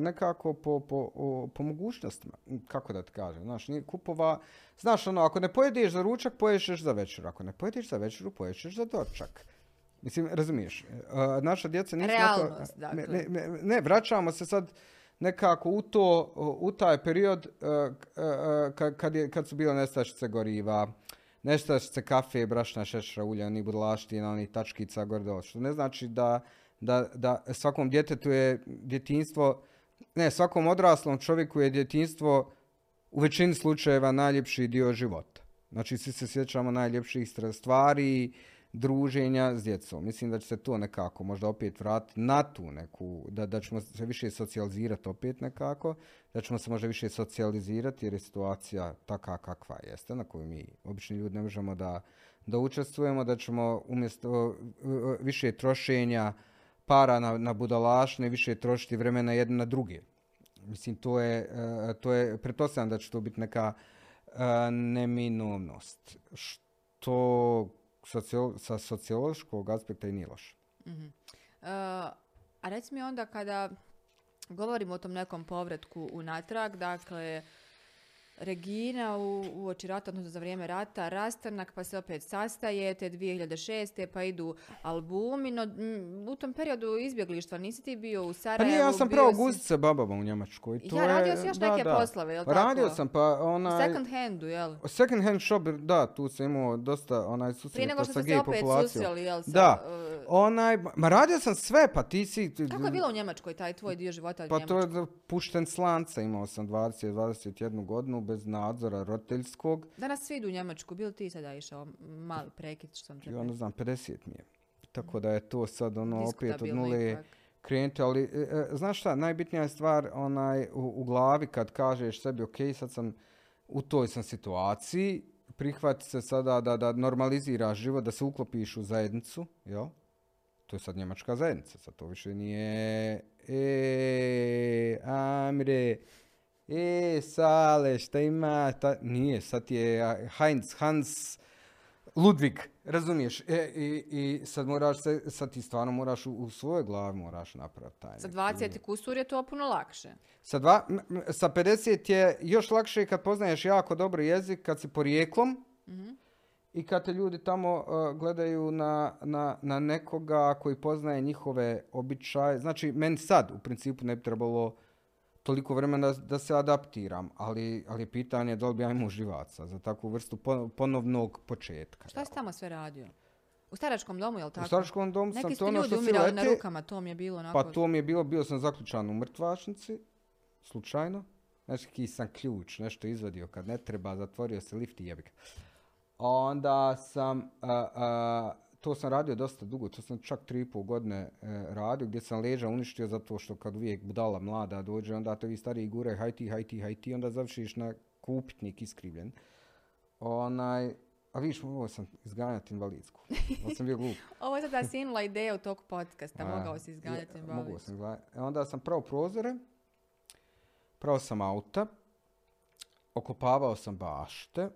nekako 0.00 0.52
po, 0.52 0.80
po, 0.80 1.10
po 1.54 1.62
mogućnostima, 1.62 2.34
kako 2.68 2.92
da 2.92 3.02
ti 3.02 3.12
kažem. 3.12 3.42
Znaš, 3.42 3.68
nije 3.68 3.82
kupova, 3.82 4.40
znaš, 4.78 5.06
ono, 5.06 5.20
ako 5.20 5.40
ne 5.40 5.52
pojedeš 5.52 5.92
za 5.92 6.02
ručak, 6.02 6.32
pojedeš 6.38 6.82
za 6.82 6.92
večer. 6.92 7.26
Ako 7.26 7.42
ne 7.42 7.52
pojedeš 7.52 7.88
za 7.88 7.96
večeru, 7.96 8.30
pojedeš 8.30 8.76
za 8.76 8.84
dočak. 8.84 9.46
Mislim, 10.02 10.28
razumiješ, 10.32 10.84
a, 11.12 11.40
naša 11.42 11.68
djeca 11.68 11.96
nisu... 11.96 12.08
na 12.08 12.34
to- 12.36 12.42
Realnost, 12.42 12.78
dakle. 12.78 13.06
ne, 13.08 13.24
ne, 13.28 13.58
ne, 13.62 13.80
vraćamo 13.80 14.32
se 14.32 14.46
sad 14.46 14.72
nekako 15.20 15.70
u 15.70 15.82
to, 15.82 16.32
u 16.60 16.72
taj 16.72 16.98
period 16.98 17.46
uh, 17.46 17.94
kad, 18.74 18.96
kad, 18.96 19.14
je, 19.14 19.30
kad 19.30 19.48
su 19.48 19.56
bile 19.56 19.74
nestašice 19.74 20.28
goriva, 20.28 20.92
nestašice 21.46 22.02
kafe, 22.02 22.46
brašna, 22.46 22.84
šećera, 22.84 23.24
ulja, 23.24 23.48
ni 23.50 23.62
budalaština, 23.62 24.34
ni 24.34 24.46
tačkica, 24.52 25.04
gordo, 25.04 25.42
što 25.42 25.60
ne 25.60 25.72
znači 25.72 26.08
da, 26.08 26.40
da, 26.80 27.10
da 27.14 27.44
svakom 27.52 27.90
djetetu 27.90 28.30
je 28.30 28.62
djetinstvo, 28.66 29.62
ne, 30.14 30.30
svakom 30.30 30.66
odraslom 30.66 31.18
čovjeku 31.18 31.60
je 31.60 31.70
djetinstvo 31.70 32.52
u 33.10 33.20
većini 33.20 33.54
slučajeva 33.54 34.12
najljepši 34.12 34.68
dio 34.68 34.92
života. 34.92 35.42
Znači, 35.70 35.98
svi 35.98 36.12
se 36.12 36.26
sjećamo 36.26 36.70
najljepših 36.70 37.28
stvari, 37.52 38.32
druženja 38.76 39.56
s 39.56 39.64
djecom. 39.64 40.04
Mislim 40.04 40.30
da 40.30 40.38
će 40.38 40.46
se 40.46 40.56
to 40.56 40.78
nekako 40.78 41.24
možda 41.24 41.48
opet 41.48 41.80
vratiti 41.80 42.20
na 42.20 42.42
tu 42.42 42.70
neku, 42.70 43.26
da, 43.28 43.46
da 43.46 43.60
ćemo 43.60 43.80
se 43.80 44.06
više 44.06 44.30
socijalizirati 44.30 45.08
opet 45.08 45.40
nekako, 45.40 45.94
da 46.34 46.40
ćemo 46.40 46.58
se 46.58 46.70
možda 46.70 46.86
više 46.86 47.08
socijalizirati 47.08 48.06
jer 48.06 48.12
je 48.12 48.18
situacija 48.18 48.94
takva 49.06 49.38
kakva 49.38 49.78
jeste, 49.90 50.14
na 50.14 50.24
koju 50.24 50.46
mi 50.46 50.66
obični 50.84 51.16
ljudi 51.16 51.34
ne 51.34 51.42
možemo 51.42 51.74
da, 51.74 52.00
da 52.46 52.58
učestvujemo, 52.58 53.24
da 53.24 53.36
ćemo 53.36 53.82
umjesto 53.88 54.46
uh, 54.46 54.54
uh, 54.82 55.16
više 55.20 55.52
trošenja 55.52 56.32
para 56.86 57.20
na, 57.20 57.38
na 57.38 57.52
budalašne, 57.52 58.28
više 58.28 58.54
trošiti 58.54 58.96
vremena 58.96 59.32
jedne 59.32 59.56
na 59.56 59.64
druge. 59.64 60.00
Mislim, 60.66 60.96
to 60.96 61.20
je, 61.20 61.38
e, 61.38 61.94
to 62.00 62.12
je, 62.12 62.38
pretpostavljam 62.38 62.90
da 62.90 62.98
će 62.98 63.10
to 63.10 63.20
biti 63.20 63.40
neka 63.40 63.72
e, 64.26 64.70
neminovnost, 64.70 66.16
što 66.34 67.68
socio- 68.06 68.58
sa 68.58 68.78
sociološkog 68.78 69.70
aspekta 69.70 70.08
i 70.08 70.12
nije 70.12 70.26
loše. 70.26 70.54
Mhm. 70.86 71.06
E, 71.06 71.10
a 72.60 72.68
reci 72.68 72.94
mi 72.94 73.02
onda 73.02 73.26
kada 73.26 73.70
govorimo 74.48 74.94
o 74.94 74.98
tom 74.98 75.12
nekom 75.12 75.44
povratku 75.44 76.08
unatrag, 76.12 76.76
dakle, 76.76 77.42
Regina 78.38 79.16
u, 79.16 79.22
u 79.52 79.66
oči 79.66 79.86
rata, 79.86 80.10
odnosno 80.10 80.30
za 80.30 80.38
vrijeme 80.38 80.66
rata, 80.66 81.08
rastanak, 81.08 81.72
pa 81.72 81.84
se 81.84 81.98
opet 81.98 82.22
sastajete, 82.22 83.10
2006. 83.10 84.06
pa 84.06 84.22
idu 84.22 84.54
albumi, 84.82 85.50
no 85.50 85.66
mm, 85.66 86.28
u 86.28 86.36
tom 86.36 86.52
periodu 86.52 86.96
izbjeglištva 86.96 87.58
nisi 87.58 87.82
ti 87.82 87.96
bio 87.96 88.24
u 88.24 88.28
Pa 88.28 88.32
Sarajevu? 88.32 88.68
nije, 88.68 88.78
ja 88.78 88.92
sam 88.92 89.08
pravo 89.08 89.30
si- 89.30 89.36
guzice 89.36 89.76
babama 89.76 90.14
u 90.14 90.24
Njemačkoj. 90.24 90.78
To 90.80 90.96
Ja, 90.96 91.06
radio 91.06 91.36
si 91.36 91.46
još 91.46 91.56
da, 91.56 91.70
neke 91.70 91.84
da. 91.84 91.94
poslove, 91.94 92.34
jel 92.34 92.44
Radio 92.46 92.84
tako? 92.84 92.94
sam, 92.96 93.08
pa 93.08 93.20
onaj... 93.34 93.86
second 93.86 94.08
handu, 94.08 94.46
jel? 94.46 94.74
Second 94.86 95.24
hand 95.24 95.40
shop, 95.42 95.62
da, 95.64 96.06
tu 96.06 96.28
sam 96.28 96.46
imao 96.46 96.76
dosta 96.76 97.26
onaj 97.26 97.48
Prije 97.48 97.60
susreta 97.60 97.88
nego 97.88 98.04
što 98.04 98.12
sa 98.12 98.12
ste 98.12 98.22
se 98.24 98.28
gay 98.30 98.40
opet 98.40 98.60
populacijom. 98.60 98.88
susreli, 98.90 99.22
jel? 99.22 99.42
Sa, 99.42 99.50
Da. 99.50 99.82
e, 99.86 100.15
Onaj, 100.28 100.78
ma 100.96 101.08
radio 101.08 101.38
sam 101.38 101.54
sve, 101.54 101.88
pa 101.94 102.02
ti 102.02 102.26
si... 102.26 102.54
kako 102.70 102.84
je 102.84 102.90
bilo 102.90 103.08
u 103.08 103.12
Njemačkoj 103.12 103.54
taj 103.54 103.72
tvoj 103.72 103.96
dio 103.96 104.12
života 104.12 104.44
u 104.44 104.48
Pa 104.48 104.58
to 104.58 104.74
Njemačkoj? 104.74 105.00
je 105.00 105.06
da 105.06 105.12
pušten 105.26 105.66
s 105.66 105.78
lanca, 105.78 106.22
imao 106.22 106.46
sam 106.46 106.68
20-21 106.68 107.84
godinu 107.84 108.20
bez 108.20 108.46
nadzora 108.46 109.02
roditeljskog. 109.02 109.86
Danas 109.96 110.26
svi 110.26 110.36
idu 110.36 110.48
u 110.48 110.50
Njemačku, 110.50 110.94
bil 110.94 111.12
ti 111.12 111.30
sada 111.30 111.54
išao 111.54 111.86
mali 112.00 112.50
prekid 112.56 112.94
što 112.94 113.06
sam 113.06 113.20
te 113.20 113.30
Ja 113.30 113.42
ne 113.42 113.54
znam, 113.54 113.72
50 113.72 114.16
mi 114.26 114.34
je. 114.34 114.44
Tako 114.92 115.20
da 115.20 115.30
je 115.30 115.40
to 115.40 115.66
sad 115.66 115.98
ono 115.98 116.24
opet 116.28 116.62
od 116.62 116.74
nule 116.74 117.24
krenuti, 117.60 118.02
ali 118.02 118.22
e, 118.22 118.48
e, 118.50 118.68
znaš 118.72 119.00
šta, 119.00 119.14
najbitnija 119.14 119.62
je 119.62 119.68
stvar 119.68 120.10
onaj, 120.12 120.68
u, 120.72 120.92
u 120.96 121.04
glavi 121.04 121.46
kad 121.46 121.70
kažeš 121.70 122.22
sebi, 122.22 122.42
ok, 122.42 122.56
sad 122.74 122.90
sam 122.90 123.14
u 123.68 123.82
toj 123.82 124.08
sam 124.08 124.22
situaciji, 124.22 125.22
prihvati 125.56 126.04
se 126.04 126.22
sada 126.22 126.60
da, 126.60 126.76
da 126.76 126.92
normaliziraš 126.92 127.78
život, 127.78 128.04
da 128.04 128.10
se 128.10 128.24
uklopiš 128.24 128.76
u 128.76 128.82
zajednicu, 128.82 129.46
jel? 129.64 129.86
To 130.66 130.76
je 130.76 130.80
sad 130.80 130.96
njemačka 130.96 131.36
zajednica, 131.36 131.78
sad 131.78 131.94
to 131.94 132.06
više 132.06 132.34
nije 132.34 133.20
e, 133.48 134.98
Amre, 135.04 135.96
e, 136.68 137.20
Sale, 137.22 137.98
šta 137.98 138.20
ima, 138.20 138.72
ta, 138.72 138.96
nije, 139.02 139.40
sad 139.40 139.70
je 139.70 140.00
Heinz, 140.28 140.74
Hans, 140.74 141.38
Ludvig, 142.16 142.58
razumiješ? 142.84 143.40
E, 143.40 143.72
i, 143.74 144.04
I 144.10 144.46
sad 144.46 144.66
moraš 144.66 145.02
se, 145.02 145.22
sad 145.26 145.52
ti 145.52 145.62
stvarno 145.62 145.92
moraš 145.92 146.26
u, 146.26 146.32
u 146.32 146.50
svojoj 146.50 146.82
glavi 146.82 147.16
moraš 147.16 147.54
napraviti 147.54 148.00
taj. 148.00 148.18
Sa 148.18 148.28
neki- 148.28 148.36
20 148.36 148.78
kusur 148.78 149.16
je 149.16 149.24
to 149.24 149.42
puno 149.42 149.64
lakše. 149.64 150.14
Sa, 150.42 150.58
dva, 150.58 150.88
sa 151.30 151.48
50 151.48 152.10
je 152.10 152.38
još 152.40 152.70
lakše 152.70 153.06
kad 153.06 153.22
poznaješ 153.22 153.64
jako 153.64 153.94
dobro 153.94 154.22
jezik, 154.22 154.62
kad 154.62 154.80
si 154.80 154.88
porijeklom 154.88 155.64
Mhm. 155.88 156.10
I 156.76 156.86
kad 156.86 157.04
te 157.04 157.12
ljudi 157.12 157.38
tamo 157.38 157.84
uh, 157.86 158.18
gledaju 158.18 158.70
na, 158.70 159.14
na, 159.22 159.56
na 159.62 159.80
nekoga 159.80 160.54
koji 160.54 160.76
poznaje 160.76 161.20
njihove 161.20 161.84
običaje. 161.92 162.58
Znači, 162.58 162.92
meni 162.92 163.16
sad 163.16 163.50
u 163.50 163.58
principu 163.58 164.04
ne 164.04 164.16
bi 164.16 164.22
trebalo 164.22 164.76
toliko 165.42 165.74
vremena 165.74 166.12
da, 166.12 166.18
da 166.18 166.38
se 166.38 166.54
adaptiram, 166.54 167.30
ali, 167.36 167.84
ali 167.88 168.02
je 168.02 168.10
pitanje 168.10 168.56
da 168.56 168.68
li 168.68 168.74
bi 168.74 168.82
ja 168.82 168.90
imao 168.90 169.08
živaca 169.08 169.66
za 169.66 169.78
takvu 169.78 170.08
vrstu 170.08 170.36
po- 170.36 170.68
ponovnog 170.68 171.40
početka. 171.46 172.08
Šta 172.08 172.24
si 172.24 172.32
tamo 172.32 172.52
sve 172.52 172.68
radio? 172.68 173.06
U 173.70 173.76
staračkom 173.76 174.18
domu, 174.18 174.38
jel 174.38 174.50
tako? 174.50 174.64
U 174.64 174.68
staračkom 174.68 175.12
domu 175.12 175.32
sam 175.32 175.42
Neki 175.42 175.54
to 175.54 175.58
su 175.58 175.66
ono 175.68 175.82
što 175.82 175.96
si 175.96 176.02
umirali 176.02 176.32
na 176.32 176.42
lete- 176.42 176.54
rukama, 176.54 176.82
to 176.82 177.00
mi 177.00 177.10
je 177.10 177.14
bilo 177.14 177.38
onako... 177.38 177.62
Pa 177.62 177.72
to 177.72 177.86
mi 177.86 177.98
je 177.98 178.02
bilo, 178.02 178.24
bio 178.24 178.44
sam 178.44 178.58
zaključan 178.58 179.10
u 179.10 179.14
mrtvačnici, 179.14 180.00
slučajno. 180.62 181.24
Znaš, 181.64 181.86
ki 181.86 182.06
sam 182.06 182.28
ključ, 182.32 182.78
nešto 182.78 183.06
izvadio 183.06 183.46
kad 183.46 183.66
ne 183.66 183.78
treba, 183.78 184.16
zatvorio 184.16 184.60
se 184.60 184.76
lift 184.76 185.00
i 185.00 185.06
jebik. 185.06 185.32
Onda 186.18 186.96
sam, 186.96 187.50
a, 187.62 187.88
a, 187.94 188.52
to 188.80 188.94
sam 188.94 189.10
radio 189.10 189.34
dosta 189.34 189.66
dugo, 189.66 189.88
to 189.88 190.02
sam 190.02 190.18
čak 190.18 190.44
tri 190.44 190.60
i 190.60 190.70
pol 190.70 190.82
godine 190.82 191.16
e, 191.16 191.28
radio, 191.68 192.06
gdje 192.06 192.20
sam 192.20 192.40
leža 192.40 192.68
uništio 192.68 193.06
zato 193.06 193.38
što 193.38 193.56
kad 193.56 193.76
uvijek 193.76 194.04
budala 194.04 194.38
mlada 194.38 194.82
dođe, 194.82 195.14
onda 195.14 195.34
to 195.34 195.46
vi 195.46 195.56
stariji 195.56 195.88
gure, 195.88 196.16
haj 196.16 196.32
ti, 196.32 196.48
haj 196.48 196.62
ti, 196.62 196.80
haj 196.80 196.94
ti, 196.94 197.14
onda 197.14 197.30
završiš 197.30 197.76
na 197.76 197.94
kupitnik 198.20 198.82
iskrivljen. 198.82 199.32
Onaj, 200.20 200.94
a 201.32 201.40
vidiš, 201.40 201.62
mogao 201.62 201.88
sam 201.88 202.06
izganjati 202.24 202.74
invalidsku. 202.74 203.20
Ovo 203.64 203.74
sam 203.74 203.86
bio 203.86 203.96
glup. 203.96 204.16
Ovo 204.40 204.56
je 204.56 204.62
sada 204.62 204.84
sinula 204.84 205.22
ideja 205.22 205.58
tog 205.58 205.82
podcasta, 205.88 206.42
A, 206.42 206.58
mogao 206.58 206.78
si 206.78 206.92
izganjati 206.92 207.38
invalidsku. 207.38 207.64
Mogao 207.64 207.78
sam 207.78 207.94
izgledati. 207.94 208.38
E, 208.38 208.40
Onda 208.40 208.64
sam 208.64 208.80
prao 208.80 209.00
prozore, 209.00 209.54
prao 210.98 211.18
sam 211.18 211.40
auta, 211.40 211.86
okopavao 213.14 213.76
sam 213.76 213.96
bašte 213.96 214.68